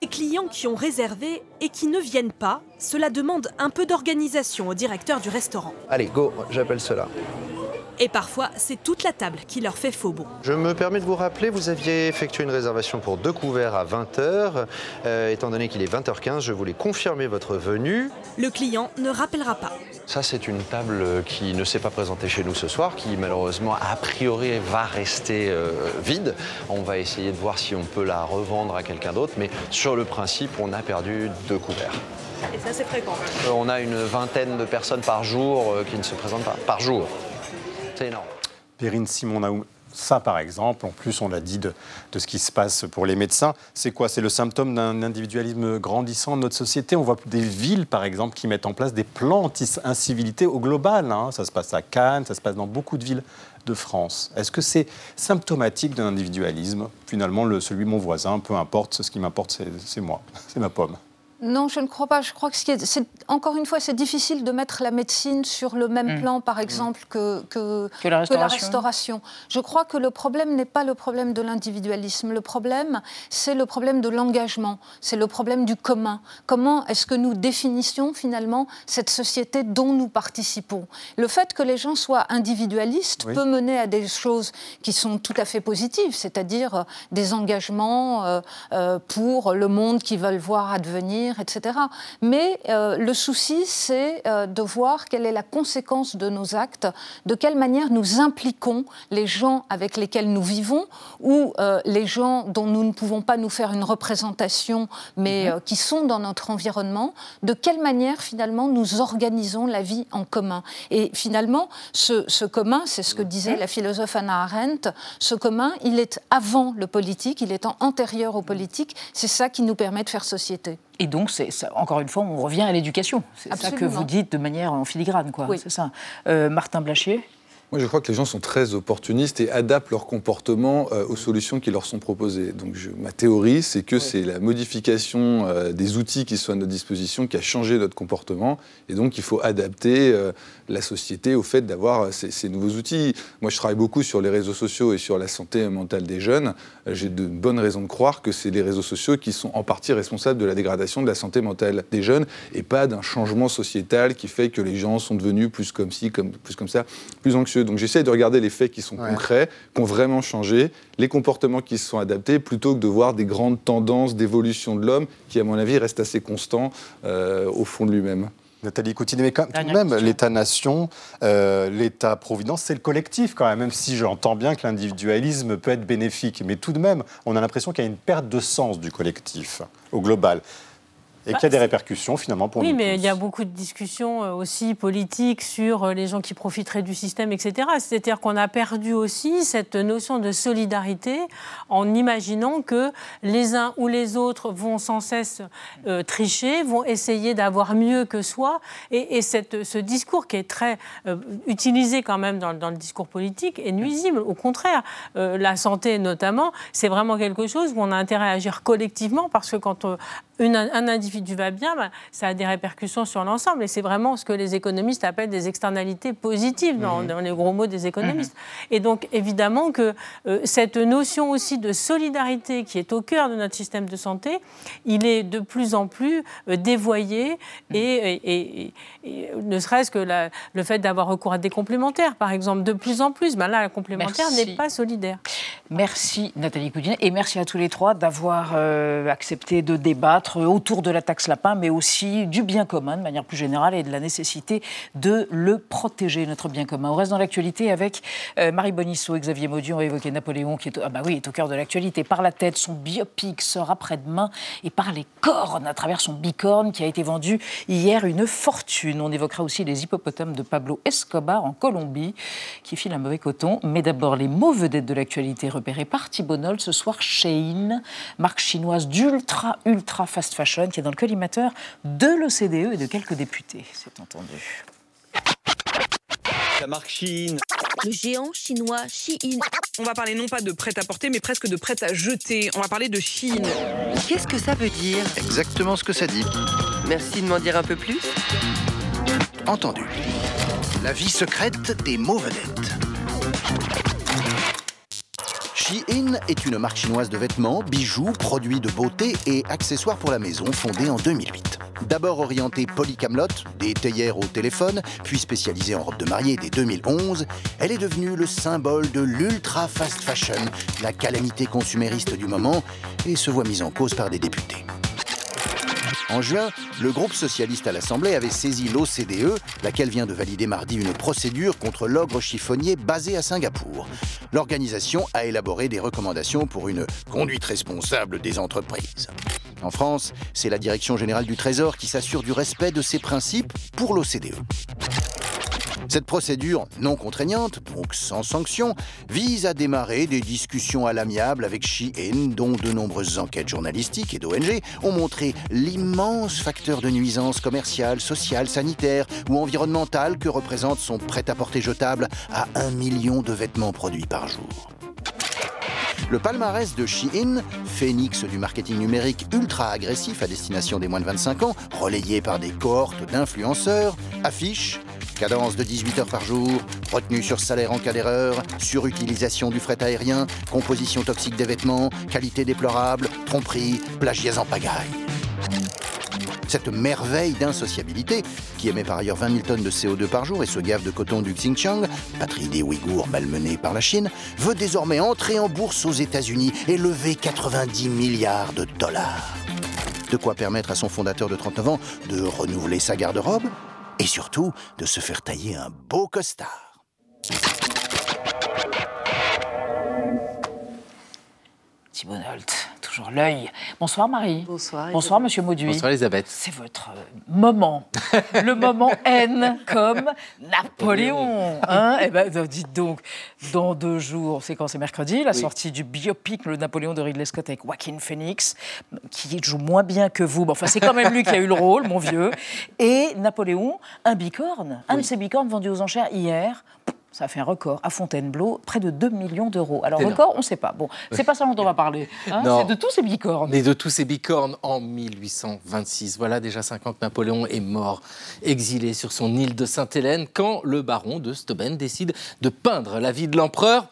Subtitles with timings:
[0.00, 4.68] Les clients qui ont réservé et qui ne viennent pas, cela demande un peu d'organisation
[4.68, 5.74] au directeur du restaurant.
[5.90, 7.08] Allez, go, j'appelle cela.
[8.00, 10.24] Et parfois, c'est toute la table qui leur fait faux bon.
[10.42, 13.84] Je me permets de vous rappeler, vous aviez effectué une réservation pour deux couverts à
[13.84, 14.66] 20h.
[15.04, 18.08] Euh, étant donné qu'il est 20h15, je voulais confirmer votre venue.
[18.36, 19.72] Le client ne rappellera pas.
[20.06, 23.74] Ça, c'est une table qui ne s'est pas présentée chez nous ce soir, qui malheureusement,
[23.74, 26.36] a priori, va rester euh, vide.
[26.68, 29.96] On va essayer de voir si on peut la revendre à quelqu'un d'autre, mais sur
[29.96, 31.94] le principe, on a perdu deux couverts.
[32.54, 36.04] Et ça, c'est fréquent euh, On a une vingtaine de personnes par jour qui ne
[36.04, 36.56] se présentent pas.
[36.64, 37.08] Par jour.
[37.98, 38.26] C'est énorme.
[38.78, 41.72] Perrine Simon ça, par exemple, en plus, on l'a dit de,
[42.16, 44.08] ce qui se passe pour les médecins, c'est quoi?
[44.08, 46.94] C'est le symptôme d'un individualisme grandissant de notre société?
[46.94, 51.10] On voit des villes, par exemple, qui mettent en place des plans anti-incivilité au global.
[51.10, 51.30] Hein.
[51.32, 53.22] Ça se passe à Cannes, ça se passe dans beaucoup de villes
[53.66, 54.30] de France.
[54.36, 56.88] Est-ce que c'est symptomatique d'un individualisme?
[57.06, 60.96] Finalement, le, celui mon voisin, peu importe, ce qui m'importe, c'est moi, c'est ma pomme.
[61.40, 62.20] Non, je ne crois pas.
[62.20, 65.86] Je crois que, c'est, encore une fois, c'est difficile de mettre la médecine sur le
[65.86, 66.20] même mm.
[66.20, 66.60] plan, par mm.
[66.60, 69.20] exemple, que, que, la restauration.
[69.48, 72.32] Je crois que le problème n'est pas le problème de l'individualisme.
[72.32, 74.80] Le problème, c'est le problème de l'engagement.
[75.00, 76.20] C'est le problème du commun.
[76.46, 80.88] Comment est-ce que nous définissions finalement cette société dont nous participons?
[81.16, 84.50] Le fait que les gens soient individualistes peut mener à des choses
[84.82, 88.40] qui sont tout à fait positives, c'est-à-dire euh, des engagements euh,
[88.72, 91.78] euh, pour le monde qu'ils veulent voir advenir etc.
[92.22, 96.88] Mais euh, le souci, c'est euh, de voir quelle est la conséquence de nos actes,
[97.26, 100.86] de quelle manière nous impliquons les gens avec lesquels nous vivons
[101.20, 105.60] ou euh, les gens dont nous ne pouvons pas nous faire une représentation, mais mhm.
[105.64, 110.62] qui sont dans notre environnement, de quelle manière finalement nous organisons la vie en commun.
[110.90, 115.72] Et finalement, ce, ce commun, c'est ce que disait la philosophe Anna Arendt, ce commun,
[115.84, 120.04] il est avant le politique, il est antérieur au politique, c'est ça qui nous permet
[120.04, 120.78] de faire société.
[120.98, 123.22] Et donc, c'est, encore une fois, on revient à l'éducation.
[123.36, 125.46] C'est ça que vous dites de manière en filigrane, quoi.
[125.56, 125.90] C'est ça.
[126.26, 127.24] Euh, Martin Blachier
[127.70, 131.16] moi, je crois que les gens sont très opportunistes et adaptent leur comportement euh, aux
[131.16, 132.52] solutions qui leur sont proposées.
[132.52, 136.70] Donc, ma théorie, c'est que c'est la modification euh, des outils qui sont à notre
[136.70, 138.56] disposition qui a changé notre comportement.
[138.88, 140.32] Et donc, il faut adapter euh,
[140.70, 143.14] la société au fait d'avoir ces, nouveaux outils.
[143.42, 146.54] Moi, je travaille beaucoup sur les réseaux sociaux et sur la santé mentale des jeunes.
[146.86, 149.92] J'ai de bonnes raisons de croire que c'est les réseaux sociaux qui sont en partie
[149.92, 154.14] responsables de la dégradation de la santé mentale des jeunes et pas d'un changement sociétal
[154.14, 156.86] qui fait que les gens sont devenus plus comme ci, comme, plus comme ça,
[157.20, 157.57] plus anxieux.
[157.64, 161.60] Donc j'essaie de regarder les faits qui sont concrets, qui ont vraiment changé, les comportements
[161.60, 165.40] qui se sont adaptés, plutôt que de voir des grandes tendances d'évolution de l'homme qui,
[165.40, 166.70] à mon avis, restent assez constants
[167.04, 168.30] euh, au fond de lui-même.
[168.64, 170.88] Nathalie Coutine, mais quand même, l'État-nation,
[171.22, 175.86] euh, l'État-providence, c'est le collectif quand même, même si j'entends bien que l'individualisme peut être
[175.86, 176.42] bénéfique.
[176.44, 178.90] Mais tout de même, on a l'impression qu'il y a une perte de sens du
[178.90, 180.40] collectif au global
[181.28, 182.78] et qu'il y a des répercussions finalement pour oui, nous.
[182.78, 186.20] Oui, mais il y a beaucoup de discussions euh, aussi politiques sur euh, les gens
[186.20, 187.68] qui profiteraient du système, etc.
[187.78, 191.20] C'est-à-dire qu'on a perdu aussi cette notion de solidarité
[191.68, 192.90] en imaginant que
[193.22, 195.42] les uns ou les autres vont sans cesse
[195.86, 198.60] euh, tricher, vont essayer d'avoir mieux que soi.
[198.90, 200.78] Et, cette, ce discours qui est très
[201.46, 204.20] utilisé quand même dans, dans, le discours politique est nuisible.
[204.20, 204.82] Au contraire,
[205.14, 209.50] la santé notamment, c'est vraiment quelque chose où on a intérêt à agir collectivement parce
[209.50, 209.84] que quand
[210.40, 213.62] un individu tu vas bien, bah, ça a des répercussions sur l'ensemble.
[213.64, 217.20] Et c'est vraiment ce que les économistes appellent des externalités positives dans, Mhm.
[217.20, 218.34] les gros mots des économistes.
[218.70, 219.94] Et donc, évidemment que
[220.26, 224.38] euh, cette notion aussi de solidarité qui est au cœur de notre système de santé,
[224.86, 227.38] il est de plus en plus euh, dévoyé
[227.72, 228.30] et, et-
[228.64, 228.72] et-
[229.04, 232.72] et ne serait-ce que la- le fait d'avoir recours à des complémentaires, par exemple, de
[232.72, 233.36] plus en plus.
[233.36, 235.18] Ben là, la complémentaire n'est pas solidaire.
[235.70, 240.82] Merci Nathalie Coudin et merci à tous les trois d'avoir euh, accepté de débattre autour
[240.82, 243.90] de la taxe lapin, mais aussi du bien commun de manière plus générale et de
[243.90, 244.62] la nécessité
[244.94, 246.90] de le protéger, notre bien commun.
[246.90, 248.02] On reste dans l'actualité avec
[248.38, 249.74] euh, Marie Bonisseau Xavier Maudieu.
[249.74, 252.04] On va évoquer Napoléon qui est, ah bah oui, est au cœur de l'actualité.
[252.04, 254.30] Par la tête, son biopic sort après-demain
[254.64, 257.38] et par les cornes, à travers son bicorne qui a été vendu
[257.68, 259.00] hier une fortune.
[259.00, 262.14] On évoquera aussi les hippopotames de Pablo Escobar en Colombie
[262.62, 263.60] qui filent un mauvais coton.
[263.62, 267.00] Mais d'abord, les mots vedettes de l'actualité repérés par Thibault Noll ce soir.
[267.00, 267.82] Shein,
[268.18, 271.52] marque chinoise d'ultra, ultra fast fashion qui est dans le collimateur
[271.84, 274.64] de l'OCDE et de quelques députés, c'est entendu.
[276.60, 277.38] La marque Chine.
[277.84, 279.38] Le géant chinois Shein.
[279.78, 282.50] On va parler non pas de prêt-à-porter, mais presque de prêt à jeter.
[282.56, 283.46] On va parler de Chine.
[284.08, 285.04] Qu'est-ce que ça veut dire?
[285.16, 286.24] Exactement ce que ça dit.
[286.88, 288.00] Merci de m'en dire un peu plus.
[289.46, 289.84] Entendu.
[290.82, 292.74] La vie secrète des mots vedettes.
[295.68, 300.18] Shein est une marque chinoise de vêtements, bijoux, produits de beauté et accessoires pour la
[300.18, 301.58] maison fondée en 2008.
[301.82, 307.26] D'abord orientée polycamelote, des théières au téléphone, puis spécialisée en robe de mariée dès 2011,
[307.58, 310.42] elle est devenue le symbole de l'ultra fast fashion,
[310.82, 312.62] la calamité consumériste du moment,
[313.04, 314.64] et se voit mise en cause par des députés.
[316.10, 316.50] En juin,
[316.80, 321.58] le groupe socialiste à l'Assemblée avait saisi l'OCDE, laquelle vient de valider mardi une procédure
[321.58, 323.86] contre l'ogre chiffonnier basé à Singapour.
[324.32, 329.08] L'organisation a élaboré des recommandations pour une conduite responsable des entreprises.
[329.62, 333.52] En France, c'est la Direction générale du Trésor qui s'assure du respect de ces principes
[333.76, 334.34] pour l'OCDE.
[335.88, 338.74] Cette procédure non contraignante, donc sans sanction,
[339.08, 344.18] vise à démarrer des discussions à l'amiable avec Shein, dont de nombreuses enquêtes journalistiques et
[344.18, 350.98] d'ONG ont montré l'immense facteur de nuisance commerciale, sociale, sanitaire ou environnementale que représente son
[350.98, 354.68] prêt-à-porter jetable à un million de vêtements produits par jour.
[356.10, 361.04] Le palmarès de Shein, phénix du marketing numérique ultra agressif à destination des moins de
[361.04, 364.80] 25 ans, relayé par des cohortes d'influenceurs, affiche
[365.14, 366.50] cadence de 18 heures par jour,
[366.92, 372.44] retenue sur salaire en cas d'erreur, surutilisation du fret aérien, composition toxique des vêtements, qualité
[372.44, 374.88] déplorable, tromperie, plagiat en pagaille.
[376.48, 378.22] Cette merveille d'insociabilité,
[378.56, 380.90] qui émet par ailleurs 20 000 tonnes de CO2 par jour et se gave de
[380.90, 381.86] coton du Xinjiang,
[382.18, 386.78] patrie des Ouïghours malmenée par la Chine, veut désormais entrer en bourse aux États-Unis et
[386.78, 389.36] lever 90 milliards de dollars.
[390.10, 393.44] De quoi permettre à son fondateur de 39 ans de renouveler sa garde-robe
[393.98, 396.84] et surtout de se faire tailler un beau costard.
[401.92, 402.14] Thibault
[402.98, 403.48] toujours l'œil.
[403.78, 404.44] Bonsoir Marie.
[404.46, 404.90] Bonsoir.
[404.90, 405.66] Bonsoir Monsieur Mauduit.
[405.66, 406.26] Bonsoir Elisabeth.
[406.26, 407.84] C'est votre euh, moment.
[408.44, 411.60] le moment N comme Napoléon.
[411.68, 413.00] Hein eh ben, dites donc,
[413.52, 415.36] dans deux jours, c'est quand c'est mercredi, la Oui.
[415.38, 418.56] sortie du biopic Le Napoléon de Ridley Scott avec Joaquin Phoenix,
[419.12, 420.44] qui joue moins bien que vous.
[420.44, 422.32] mais Enfin, c'est quand même lui qui a eu le rôle, mon vieux.
[422.80, 424.82] Et Napoléon, un bicorne.
[424.88, 426.64] Un de ces bicornes vendus aux enchères hier.
[427.10, 429.80] Ça a fait un record à Fontainebleau, près de 2 millions d'euros.
[429.82, 430.72] Alors, record, on ne sait pas.
[430.72, 432.08] Bon, c'est pas ça dont on va parler.
[432.30, 433.50] hein, c'est de tous ces bicornes.
[433.50, 436.18] Mais de tous ces bicornes en 1826.
[436.18, 438.02] Voilà déjà 5 ans que Napoléon est mort,
[438.42, 443.10] exilé sur son île de Sainte-Hélène, quand le baron de Steuben décide de peindre la
[443.10, 443.86] vie de l'empereur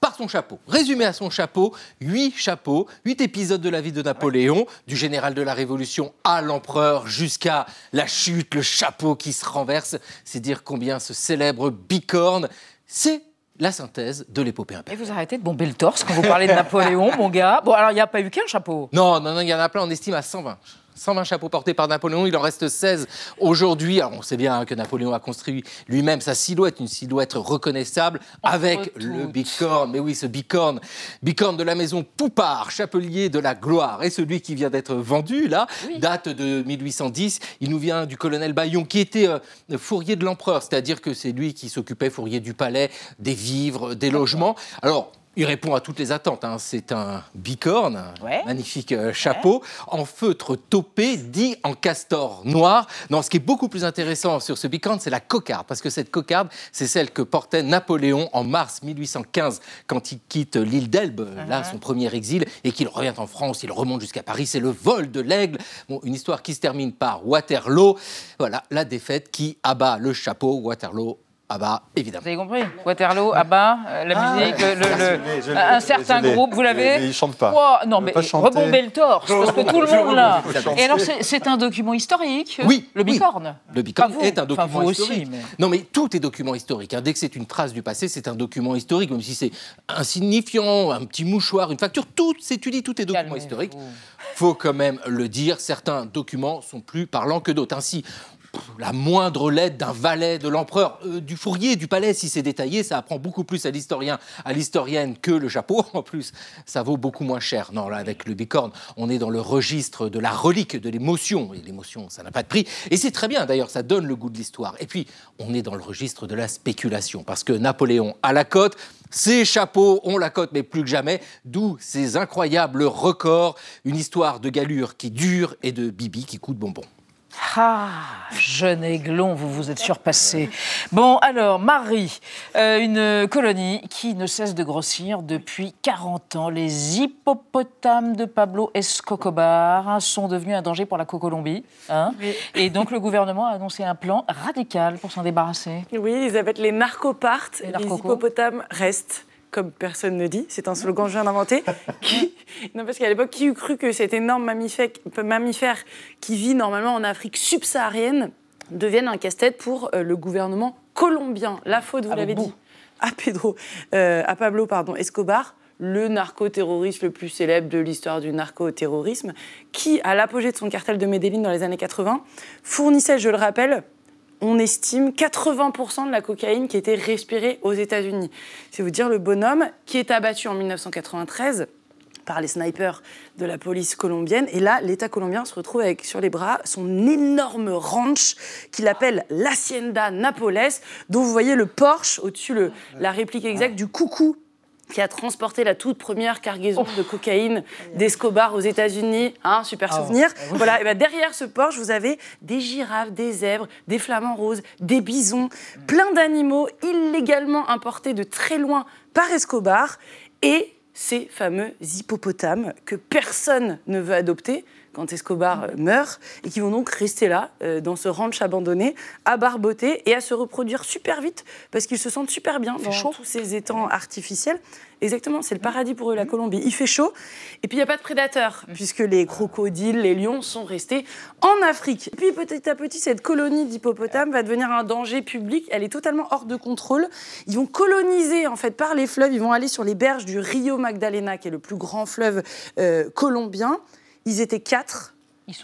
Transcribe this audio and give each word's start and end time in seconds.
par 0.00 0.16
son 0.16 0.28
chapeau. 0.28 0.58
Résumé 0.66 1.04
à 1.04 1.12
son 1.12 1.30
chapeau, 1.30 1.74
huit 2.00 2.34
chapeaux, 2.36 2.88
huit 3.04 3.20
épisodes 3.20 3.60
de 3.60 3.68
la 3.68 3.80
vie 3.80 3.92
de 3.92 4.02
Napoléon, 4.02 4.66
du 4.86 4.96
général 4.96 5.34
de 5.34 5.42
la 5.42 5.54
Révolution 5.54 6.12
à 6.24 6.40
l'empereur 6.40 7.06
jusqu'à 7.06 7.66
la 7.92 8.06
chute, 8.06 8.54
le 8.54 8.62
chapeau 8.62 9.14
qui 9.14 9.32
se 9.32 9.44
renverse. 9.44 9.96
C'est 10.24 10.40
dire 10.40 10.64
combien 10.64 10.98
ce 10.98 11.12
célèbre 11.12 11.70
bicorne, 11.70 12.48
c'est 12.86 13.22
la 13.58 13.72
synthèse 13.72 14.24
de 14.28 14.42
l'épopée 14.42 14.76
Et 14.90 14.96
vous 14.96 15.10
arrêtez 15.10 15.36
de 15.36 15.42
bomber 15.42 15.66
le 15.66 15.74
torse 15.74 16.02
quand 16.02 16.14
vous 16.14 16.22
parlez 16.22 16.46
de 16.46 16.52
Napoléon, 16.52 17.14
mon 17.16 17.28
gars. 17.28 17.60
Bon, 17.62 17.72
alors, 17.72 17.90
il 17.90 17.94
n'y 17.94 18.00
a 18.00 18.06
pas 18.06 18.20
eu 18.20 18.30
qu'un 18.30 18.46
chapeau. 18.46 18.88
Non, 18.92 19.20
non, 19.20 19.34
non, 19.34 19.40
il 19.40 19.48
y 19.48 19.54
en 19.54 19.60
a 19.60 19.68
plein, 19.68 19.82
on 19.82 19.90
estime 19.90 20.14
à 20.14 20.22
120. 20.22 20.58
120 20.94 21.24
chapeaux 21.24 21.48
portés 21.48 21.74
par 21.74 21.88
Napoléon, 21.88 22.26
il 22.26 22.36
en 22.36 22.40
reste 22.40 22.68
16 22.68 23.06
aujourd'hui. 23.38 24.00
Alors 24.00 24.12
on 24.18 24.22
sait 24.22 24.36
bien 24.36 24.64
que 24.64 24.74
Napoléon 24.74 25.12
a 25.12 25.18
construit 25.18 25.64
lui-même 25.88 26.20
sa 26.20 26.34
silhouette, 26.34 26.80
une 26.80 26.88
silhouette 26.88 27.34
reconnaissable 27.34 28.20
avec 28.42 28.92
le 28.96 29.26
bicorne. 29.26 29.92
Mais 29.92 30.00
oui, 30.00 30.14
ce 30.14 30.26
bicorne, 30.26 30.80
bicorne 31.22 31.56
de 31.56 31.62
la 31.62 31.74
maison 31.74 32.04
Poupard, 32.16 32.70
chapelier 32.70 33.28
de 33.28 33.38
la 33.38 33.54
gloire. 33.54 34.02
Et 34.02 34.10
celui 34.10 34.40
qui 34.40 34.54
vient 34.54 34.70
d'être 34.70 34.94
vendu, 34.94 35.48
là, 35.48 35.66
date 35.98 36.28
de 36.28 36.62
1810. 36.62 37.40
Il 37.60 37.70
nous 37.70 37.78
vient 37.78 38.06
du 38.06 38.16
colonel 38.16 38.52
Bayon, 38.52 38.84
qui 38.84 39.00
était 39.00 39.28
euh, 39.28 39.38
fourrier 39.78 40.16
de 40.16 40.24
l'empereur, 40.24 40.62
c'est-à-dire 40.62 41.00
que 41.00 41.14
c'est 41.14 41.32
lui 41.32 41.54
qui 41.54 41.68
s'occupait, 41.68 42.10
fourrier 42.10 42.40
du 42.40 42.54
palais, 42.54 42.90
des 43.18 43.34
vivres, 43.34 43.94
des 43.94 44.10
logements. 44.10 44.56
Alors, 44.82 45.12
il 45.40 45.46
répond 45.46 45.74
à 45.74 45.80
toutes 45.80 45.98
les 45.98 46.12
attentes. 46.12 46.44
hein. 46.44 46.58
C'est 46.58 46.92
un 46.92 47.24
bicorne, 47.34 47.96
un 47.96 48.44
magnifique 48.44 48.92
euh, 48.92 49.14
chapeau, 49.14 49.62
en 49.86 50.04
feutre 50.04 50.54
taupé, 50.54 51.16
dit 51.16 51.56
en 51.64 51.72
castor 51.72 52.42
noir. 52.44 52.86
Non, 53.08 53.22
ce 53.22 53.30
qui 53.30 53.38
est 53.38 53.40
beaucoup 53.40 53.70
plus 53.70 53.84
intéressant 53.84 54.38
sur 54.38 54.58
ce 54.58 54.66
bicorne, 54.66 55.00
c'est 55.00 55.08
la 55.08 55.20
cocarde, 55.20 55.66
parce 55.66 55.80
que 55.80 55.88
cette 55.88 56.10
cocarde, 56.10 56.48
c'est 56.72 56.86
celle 56.86 57.10
que 57.10 57.22
portait 57.22 57.62
Napoléon 57.62 58.28
en 58.34 58.44
mars 58.44 58.82
1815, 58.82 59.62
quand 59.86 60.12
il 60.12 60.20
quitte 60.28 60.56
l'île 60.56 60.90
d'Elbe, 60.90 61.26
là, 61.48 61.64
son 61.64 61.78
premier 61.78 62.14
exil, 62.14 62.44
et 62.62 62.72
qu'il 62.72 62.88
revient 62.88 63.14
en 63.16 63.26
France, 63.26 63.62
il 63.62 63.72
remonte 63.72 64.02
jusqu'à 64.02 64.22
Paris, 64.22 64.46
c'est 64.46 64.60
le 64.60 64.68
vol 64.70 65.10
de 65.10 65.22
l'aigle. 65.22 65.56
Bon, 65.88 66.00
une 66.04 66.12
histoire 66.14 66.42
qui 66.42 66.52
se 66.52 66.60
termine 66.60 66.92
par 66.92 67.26
Waterloo. 67.26 67.96
Voilà, 68.38 68.62
la 68.70 68.84
défaite 68.84 69.30
qui 69.30 69.56
abat 69.62 69.96
le 69.96 70.12
chapeau, 70.12 70.56
Waterloo 70.56 71.18
abat, 71.50 71.82
évidemment. 71.96 72.22
Vous 72.22 72.28
avez 72.28 72.36
compris 72.36 72.62
Waterloo, 72.86 73.32
ABBA, 73.34 73.78
euh, 73.88 74.04
la 74.04 74.14
Ah, 74.18 74.34
musique, 74.36 74.58
ouais. 74.58 74.74
le- 74.76 74.82
Je 75.42 75.46
je 75.46 75.52
un 75.56 75.80
certain 75.80 76.22
groupe, 76.22 76.54
vous 76.54 76.62
l'avez 76.62 76.98
Mais 77.00 77.06
il 77.08 77.12
chante 77.12 77.34
pas. 77.36 77.82
Non, 77.86 78.00
mais 78.00 78.12
rebombez 78.12 78.82
le 78.82 78.90
torse, 78.90 79.26
parce 79.30 79.52
que 79.52 79.60
tout 79.68 79.80
le 79.80 79.86
monde 79.88 80.14
là. 80.14 80.42
D'accord. 80.54 80.74
Et 80.78 80.84
alors, 80.84 81.00
c'est 81.00 81.22
c'est 81.22 81.46
un 81.48 81.56
document 81.56 81.92
historique 81.92 82.60
Oui, 82.64 82.88
Le 82.94 83.02
oui. 83.02 83.12
bicorne 83.12 83.56
Le 83.74 83.82
bicorne 83.82 84.14
est 84.22 84.38
un 84.38 84.42
Enfin, 84.44 84.46
document 84.46 84.80
vous 84.84 84.90
historique. 84.92 85.22
aussi, 85.22 85.30
mais- 85.30 85.38
Non, 85.58 85.68
mais 85.68 85.80
tout 85.80 86.16
est 86.16 86.20
document 86.20 86.54
historique. 86.54 86.94
hein. 86.94 87.00
Dès 87.00 87.12
que 87.12 87.18
c'est 87.18 87.34
une 87.34 87.46
trace 87.46 87.72
du 87.72 87.82
passé, 87.82 88.06
c'est 88.08 88.28
un 88.28 88.34
document 88.34 88.76
historique, 88.76 89.10
même 89.10 89.20
si 89.20 89.34
c'est 89.34 89.50
insignifiant, 89.88 90.90
un 90.92 91.04
petit 91.04 91.24
mouchoir, 91.24 91.70
une 91.72 91.78
facture, 91.78 92.06
tout 92.06 92.34
s'étudie, 92.40 92.82
tout 92.82 93.00
est 93.00 93.04
document 93.04 93.36
historique. 93.36 93.72
Faut 94.34 94.54
quand 94.54 94.74
même 94.74 94.98
le 95.06 95.28
dire, 95.28 95.60
certains 95.60 96.06
documents 96.06 96.60
sont 96.62 96.80
plus 96.80 97.06
parlants 97.06 97.40
que 97.40 97.52
d'autres. 97.52 97.76
Ainsi, 97.76 98.04
la 98.78 98.92
moindre 98.92 99.50
lettre 99.50 99.76
d'un 99.76 99.92
valet 99.92 100.38
de 100.38 100.48
l'empereur, 100.48 100.98
euh, 101.04 101.20
du 101.20 101.36
fourrier, 101.36 101.76
du 101.76 101.88
palais, 101.88 102.14
si 102.14 102.28
c'est 102.28 102.42
détaillé, 102.42 102.82
ça 102.82 102.98
apprend 102.98 103.18
beaucoup 103.18 103.44
plus 103.44 103.66
à 103.66 103.70
l'historien, 103.70 104.18
à 104.44 104.52
l'historienne 104.52 105.16
que 105.16 105.30
le 105.30 105.48
chapeau. 105.48 105.84
En 106.00 106.02
plus, 106.02 106.32
ça 106.66 106.82
vaut 106.82 106.96
beaucoup 106.96 107.24
moins 107.24 107.40
cher. 107.40 107.70
Non, 107.72 107.88
là, 107.88 107.98
avec 107.98 108.26
le 108.26 108.34
bicorne, 108.34 108.70
on 108.96 109.10
est 109.10 109.18
dans 109.18 109.28
le 109.28 109.40
registre 109.40 110.08
de 110.08 110.18
la 110.18 110.30
relique, 110.30 110.76
de 110.76 110.88
l'émotion. 110.88 111.52
Et 111.52 111.60
l'émotion, 111.60 112.08
ça 112.08 112.22
n'a 112.22 112.30
pas 112.30 112.42
de 112.42 112.48
prix. 112.48 112.66
Et 112.90 112.96
c'est 112.96 113.10
très 113.10 113.28
bien, 113.28 113.44
d'ailleurs, 113.44 113.70
ça 113.70 113.82
donne 113.82 114.06
le 114.06 114.16
goût 114.16 114.30
de 114.30 114.38
l'histoire. 114.38 114.76
Et 114.80 114.86
puis, 114.86 115.06
on 115.38 115.52
est 115.52 115.62
dans 115.62 115.74
le 115.74 115.82
registre 115.82 116.26
de 116.26 116.34
la 116.34 116.48
spéculation, 116.48 117.24
parce 117.24 117.44
que 117.44 117.52
Napoléon 117.52 118.16
a 118.22 118.32
la 118.32 118.44
cote, 118.44 118.76
ses 119.10 119.44
chapeaux 119.44 120.00
ont 120.04 120.18
la 120.18 120.30
cote, 120.30 120.50
mais 120.52 120.62
plus 120.62 120.82
que 120.82 120.88
jamais, 120.88 121.20
d'où 121.44 121.76
ces 121.80 122.16
incroyables 122.16 122.84
records, 122.84 123.56
une 123.84 123.96
histoire 123.96 124.40
de 124.40 124.48
galure 124.48 124.96
qui 124.96 125.10
dure 125.10 125.56
et 125.62 125.72
de 125.72 125.90
bibi 125.90 126.24
qui 126.24 126.38
coûte 126.38 126.56
bonbon. 126.56 126.82
Ah, 127.56 127.88
jeune 128.32 128.84
aiglon, 128.84 129.34
vous 129.34 129.50
vous 129.50 129.70
êtes 129.70 129.78
surpassé. 129.78 130.50
Bon, 130.92 131.18
alors, 131.18 131.58
Marie, 131.58 132.20
euh, 132.56 132.78
une 132.78 133.28
colonie 133.28 133.80
qui 133.88 134.14
ne 134.14 134.26
cesse 134.26 134.54
de 134.54 134.62
grossir 134.62 135.22
depuis 135.22 135.74
40 135.82 136.36
ans. 136.36 136.48
Les 136.48 137.00
hippopotames 137.00 138.16
de 138.16 138.24
Pablo 138.24 138.70
Escobar 138.74 139.88
hein, 139.88 140.00
sont 140.00 140.28
devenus 140.28 140.56
un 140.56 140.62
danger 140.62 140.86
pour 140.86 140.98
la 140.98 141.04
Colombie. 141.04 141.64
hein. 141.88 142.12
Et 142.54 142.70
donc, 142.70 142.90
le 142.90 143.00
gouvernement 143.00 143.46
a 143.46 143.50
annoncé 143.50 143.84
un 143.84 143.94
plan 143.94 144.24
radical 144.28 144.98
pour 144.98 145.12
s'en 145.12 145.22
débarrasser. 145.22 145.84
Oui, 145.92 146.12
Elisabeth, 146.12 146.58
les 146.58 146.72
narcos 146.72 147.14
partent, 147.14 147.60
les, 147.60 147.84
hippopotames 147.84 148.64
restent. 148.70 149.26
Comme 149.50 149.72
personne 149.72 150.16
ne 150.16 150.26
dit, 150.26 150.46
c'est 150.48 150.68
un 150.68 150.74
slogan 150.74 151.06
que 151.06 151.10
je 151.10 151.16
viens 151.16 151.24
d'inventer. 151.24 151.64
Qui- 152.00 152.34
non, 152.74 152.84
parce 152.84 152.98
qu'à 152.98 153.08
l'époque, 153.08 153.30
qui 153.30 153.46
eût 153.46 153.54
cru 153.54 153.76
que 153.76 153.90
cet 153.92 154.12
énorme 154.14 154.44
mammifère, 154.44 154.88
mammifère 155.24 155.78
qui 156.20 156.36
vit 156.36 156.54
normalement 156.54 156.94
en 156.94 157.02
Afrique 157.04 157.36
subsaharienne 157.36 158.30
devienne 158.70 159.08
un 159.08 159.16
casse-tête 159.16 159.56
pour 159.58 159.90
euh, 159.94 160.02
le 160.02 160.16
gouvernement 160.16 160.76
colombien? 160.94 161.60
La 161.64 161.80
faute, 161.80 162.06
vous 162.06 162.14
l'avez 162.14 162.34
dit, 162.34 162.52
à 163.00 163.08
Pedro, 163.16 163.56
euh, 163.94 164.22
à 164.26 164.36
Pablo 164.36 164.66
pardon, 164.66 164.94
Escobar, 164.94 165.56
le 165.78 166.08
narcoterroriste 166.08 167.02
le 167.02 167.10
plus 167.10 167.30
célèbre 167.30 167.68
de 167.68 167.78
l'histoire 167.78 168.20
du 168.20 168.32
narcoterrorisme, 168.32 169.32
qui, 169.72 170.00
à 170.04 170.14
l'apogée 170.14 170.52
de 170.52 170.56
son 170.56 170.68
cartel 170.68 170.98
de 170.98 171.06
Medellín 171.06 171.42
dans 171.42 171.50
les 171.50 171.62
années 171.62 171.78
80, 171.78 172.22
fournissait, 172.62 173.18
je 173.18 173.30
le 173.30 173.36
rappelle, 173.36 173.82
on 174.40 174.58
estime 174.58 175.10
80% 175.10 176.06
de 176.06 176.10
la 176.10 176.20
cocaïne 176.20 176.68
qui 176.68 176.76
était 176.76 176.94
respirée 176.94 177.58
aux 177.62 177.72
États-Unis. 177.72 178.30
C'est 178.70 178.82
vous 178.82 178.90
dire 178.90 179.08
le 179.08 179.18
bonhomme 179.18 179.68
qui 179.86 179.98
est 179.98 180.10
abattu 180.10 180.48
en 180.48 180.54
1993 180.54 181.66
par 182.24 182.40
les 182.40 182.48
snipers 182.48 183.02
de 183.38 183.46
la 183.46 183.58
police 183.58 183.96
colombienne. 183.96 184.46
Et 184.52 184.60
là, 184.60 184.80
l'État 184.82 185.08
colombien 185.08 185.44
se 185.44 185.54
retrouve 185.54 185.80
avec 185.80 186.04
sur 186.04 186.20
les 186.20 186.30
bras 186.30 186.60
son 186.64 187.06
énorme 187.06 187.70
ranch 187.70 188.36
qu'il 188.70 188.88
appelle 188.88 189.24
l'Hacienda 189.30 190.10
Napoles, 190.10 190.70
dont 191.08 191.22
vous 191.22 191.32
voyez 191.32 191.56
le 191.56 191.66
Porsche 191.66 192.20
au-dessus, 192.20 192.54
la 192.98 193.10
réplique 193.10 193.44
exacte 193.44 193.74
du 193.74 193.88
coucou 193.88 194.36
qui 194.90 195.00
a 195.00 195.08
transporté 195.08 195.64
la 195.64 195.74
toute 195.74 195.96
première 195.98 196.40
cargaison 196.40 196.84
de 196.96 197.02
cocaïne 197.02 197.64
d'Escobar 197.94 198.54
aux 198.54 198.60
États-Unis. 198.60 199.34
Hein, 199.44 199.64
super 199.64 199.90
Ah, 199.92 199.96
souvenir. 200.02 200.28
oui. 200.50 200.58
Voilà, 200.58 200.80
et 200.80 200.84
ben 200.84 200.96
derrière 200.98 201.32
ce 201.34 201.44
Porsche, 201.44 201.78
vous 201.78 201.90
avez 201.90 202.18
des 202.42 202.60
girafes, 202.60 203.12
des 203.12 203.32
zèbres, 203.32 203.68
des 203.88 203.98
flamants 203.98 204.36
roses, 204.36 204.62
des 204.80 205.00
bisons, 205.00 205.48
plein 205.86 206.12
d'animaux 206.12 206.68
illégalement 206.82 207.68
importés 207.70 208.14
de 208.14 208.22
très 208.22 208.58
loin 208.58 208.84
par 209.14 209.30
Escobar 209.30 209.98
et 210.42 210.72
ces 210.92 211.26
fameux 211.32 211.72
hippopotames 211.80 212.74
que 212.84 212.96
personne 212.96 213.78
ne 213.86 214.00
veut 214.00 214.14
adopter 214.14 214.64
quand 215.00 215.14
Escobar 215.14 215.64
euh, 215.64 215.68
meurt 215.78 216.20
et 216.44 216.50
qui 216.50 216.60
vont 216.60 216.70
donc 216.70 216.90
rester 216.90 217.28
là, 217.28 217.50
euh, 217.62 217.80
dans 217.80 217.96
ce 217.96 218.08
ranch 218.08 218.42
abandonné, 218.42 218.94
à 219.24 219.38
barboter 219.38 220.02
et 220.04 220.14
à 220.14 220.20
se 220.20 220.34
reproduire 220.34 220.84
super 220.84 221.22
vite 221.22 221.46
parce 221.70 221.86
qu'ils 221.86 221.98
se 221.98 222.10
sentent 222.10 222.30
super 222.30 222.60
bien 222.60 222.76
dans 222.76 223.10
tous 223.10 223.24
ces 223.24 223.54
étangs 223.54 223.88
artificiels. 223.88 224.60
Exactement, 225.00 225.40
c'est 225.40 225.54
le 225.54 225.62
paradis 225.62 225.94
pour 225.94 226.12
eux, 226.12 226.14
la 226.14 226.26
Colombie. 226.26 226.60
Il 226.62 226.74
fait 226.74 226.86
chaud 226.86 227.14
et 227.62 227.68
puis 227.68 227.76
il 227.76 227.80
n'y 227.80 227.82
a 227.82 227.86
pas 227.86 227.96
de 227.96 228.02
prédateurs 228.02 228.66
puisque 228.74 228.98
les 228.98 229.24
crocodiles, 229.24 230.02
les 230.02 230.14
lions 230.14 230.42
sont 230.42 230.64
restés 230.64 231.06
en 231.40 231.66
Afrique. 231.66 232.08
Et 232.08 232.16
puis 232.16 232.32
petit 232.32 232.68
à 232.68 232.74
petit, 232.74 232.98
cette 232.98 233.22
colonie 233.22 233.64
d'hippopotames 233.64 234.30
va 234.30 234.42
devenir 234.42 234.70
un 234.70 234.84
danger 234.84 235.22
public. 235.22 235.66
Elle 235.70 235.82
est 235.82 235.88
totalement 235.88 236.26
hors 236.30 236.44
de 236.44 236.56
contrôle. 236.56 237.08
Ils 237.46 237.56
vont 237.56 237.64
coloniser 237.64 238.46
en 238.46 238.56
fait 238.56 238.72
par 238.72 238.94
les 238.94 239.06
fleuves. 239.06 239.32
Ils 239.32 239.40
vont 239.40 239.52
aller 239.52 239.68
sur 239.68 239.84
les 239.84 239.94
berges 239.94 240.26
du 240.26 240.38
Rio 240.38 240.76
Magdalena, 240.76 241.38
qui 241.38 241.48
est 241.48 241.50
le 241.50 241.58
plus 241.58 241.76
grand 241.76 242.04
fleuve 242.04 242.42
euh, 242.78 243.08
colombien. 243.14 243.80
Ils 244.24 244.40
étaient 244.40 244.60
quatre 244.60 245.14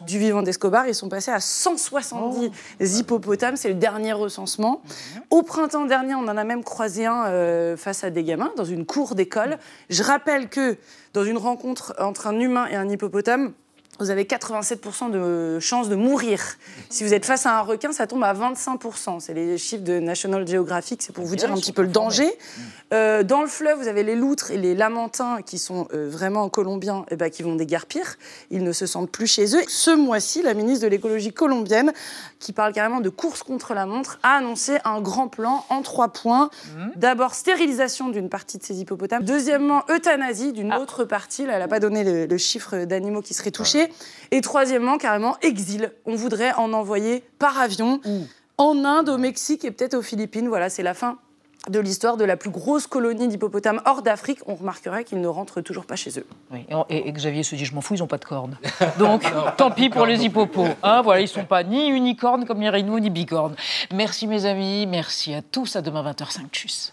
du 0.07 0.19
vivant 0.19 0.43
d'Escobar. 0.43 0.87
Ils 0.89 0.95
sont 0.95 1.09
passés 1.09 1.31
à 1.31 1.41
170 1.41 2.51
hippopotames. 2.81 3.57
C'est 3.57 3.69
le 3.69 3.75
dernier 3.75 4.13
recensement. 4.13 4.83
Au 5.31 5.43
printemps 5.43 5.85
dernier, 5.85 6.15
on 6.15 6.25
en 6.25 6.37
a 6.37 6.45
même 6.45 6.65
croisé 6.65 7.07
un 7.07 7.27
euh, 7.27 7.77
face 7.77 8.05
à 8.05 8.11
des 8.11 8.25
gamins 8.25 8.53
dans 8.57 8.65
une 8.65 8.87
cour 8.87 9.15
d'école. 9.15 9.59
Je 9.91 10.03
rappelle 10.03 10.49
que 10.49 10.77
dans 11.13 11.25
une 11.25 11.39
rencontre 11.39 11.95
entre 11.99 12.27
un 12.27 12.39
humain 12.39 12.67
et 12.67 12.75
un 12.75 12.89
hippopotame, 12.89 13.53
vous 13.99 14.11
avez 14.11 14.25
87% 14.25 15.11
de 15.11 15.59
chances 15.61 15.89
de 15.89 15.97
mourir. 15.97 16.41
Si 16.91 17.05
vous 17.05 17.15
êtes 17.15 17.25
face 17.25 17.47
à 17.47 17.59
un 17.59 17.63
requin, 17.63 17.93
ça 17.93 18.07
tombe 18.07 18.25
à 18.25 18.35
25%. 18.35 19.21
C'est 19.21 19.35
les 19.35 19.59
chiffres 19.59 19.85
de 19.85 19.99
National 19.99 20.47
Geographic, 20.47 21.03
c'est 21.03 21.15
pour 21.15 21.25
vous 21.25 21.37
dire 21.37 21.51
un 21.51 21.57
petit 21.57 21.73
peu 21.73 21.83
le 21.83 21.89
danger. 21.89 22.31
Euh, 22.93 23.23
dans 23.23 23.41
le 23.41 23.49
fleuve, 23.49 23.81
vous 23.81 23.89
avez 23.89 24.03
les 24.03 24.15
loutres 24.15 24.51
et 24.51 24.59
les 24.59 24.75
lamantins 24.75 25.41
qui 25.43 25.59
sont 25.59 25.89
euh, 25.93 26.09
vraiment 26.09 26.49
colombiens, 26.49 27.05
eh 27.11 27.17
ben, 27.17 27.31
qui 27.31 27.43
vont 27.43 27.57
déguerpir. 27.57 28.17
Ils 28.51 28.63
ne 28.63 28.73
se 28.73 28.87
sentent 28.87 29.11
plus 29.11 29.27
chez 29.27 29.57
eux. 29.57 29.63
Ce 29.67 29.91
mois-ci, 29.91 30.43
la 30.43 30.55
ministre 30.55 30.85
de 30.85 30.91
l'écologie 30.91 31.33
colombienne, 31.33 31.93
qui 32.39 32.53
parle 32.53 32.73
carrément 32.73 33.01
de 33.01 33.09
course 33.09 33.43
contre 33.43 33.75
la 33.75 33.87
montre, 33.87 34.19
a 34.23 34.37
annoncé 34.37 34.79
un 34.85 35.01
grand 35.01 35.29
plan 35.29 35.65
en 35.69 35.83
trois 35.83 36.09
points. 36.09 36.51
D'abord, 36.97 37.35
stérilisation 37.35 38.09
d'une 38.09 38.29
partie 38.29 38.59
de 38.59 38.63
ces 38.63 38.81
hippopotames. 38.81 39.25
Deuxièmement, 39.25 39.83
euthanasie 39.91 40.53
d'une 40.53 40.73
autre 40.75 41.05
partie. 41.05 41.47
Là, 41.47 41.55
elle 41.55 41.61
n'a 41.61 41.69
pas 41.69 41.81
donné 41.81 42.05
le, 42.05 42.27
le 42.27 42.39
chiffre 42.39 42.85
d'animaux 42.85 43.23
qui 43.23 43.35
seraient 43.35 43.51
touchés. 43.51 43.86
Et 44.31 44.41
troisièmement, 44.41 44.99
carrément, 44.99 45.37
exil. 45.43 45.93
On 46.05 46.15
voudrait 46.15 46.53
en 46.55 46.73
envoyer 46.73 47.23
par 47.39 47.59
avion 47.59 48.01
en 48.59 48.85
Inde, 48.85 49.09
au 49.09 49.19
Mexique 49.19 49.65
et 49.65 49.71
peut-être 49.71 49.95
aux 49.95 50.03
Philippines. 50.03 50.49
Voilà, 50.49 50.71
c'est 50.71 50.83
la 50.83 50.95
fin 50.95 51.19
de 51.69 51.81
l'histoire 51.81 52.17
de 52.17 52.25
la 52.25 52.37
plus 52.37 52.51
grosse 52.51 52.87
colonie 52.87 53.29
d'hippopotames 53.29 53.81
hors 53.85 54.03
d'Afrique. 54.03 54.39
On 54.47 54.55
remarquera 54.55 55.03
qu'ils 55.03 55.21
ne 55.21 55.27
rentrent 55.27 55.61
toujours 55.61 55.85
pas 55.85 55.97
chez 55.97 56.19
eux. 56.19 56.27
Oui, 56.53 56.65
et, 56.89 57.09
et 57.09 57.13
Xavier 57.13 57.43
se 57.43 57.57
dit, 57.57 57.65
je 57.65 57.75
m'en 57.75 57.81
fous, 57.81 57.95
ils 57.95 58.01
n'ont 58.01 58.07
pas 58.07 58.19
de 58.19 58.25
cornes. 58.25 58.59
Donc, 58.99 59.25
tant 59.57 59.71
pis 59.71 59.91
pour 59.91 60.07
les 60.07 60.25
hippopos. 60.25 60.69
Hein, 60.83 61.03
voilà, 61.03 61.21
ils 61.21 61.25
ne 61.25 61.29
sont 61.29 61.45
pas 61.45 61.65
ni 61.65 61.89
unicornes 61.89 62.47
comme 62.47 62.61
les 62.61 62.71
rhinos, 62.71 63.01
ni 63.01 63.11
bicornes. 63.11 63.57
Merci 63.93 64.27
mes 64.27 64.47
amis, 64.47 64.87
merci 64.87 65.35
à 65.35 65.43
tous. 65.43 65.77
À 65.77 65.83
demain 65.83 66.05
20h05. 66.05 66.49
Tchuss. 66.53 66.93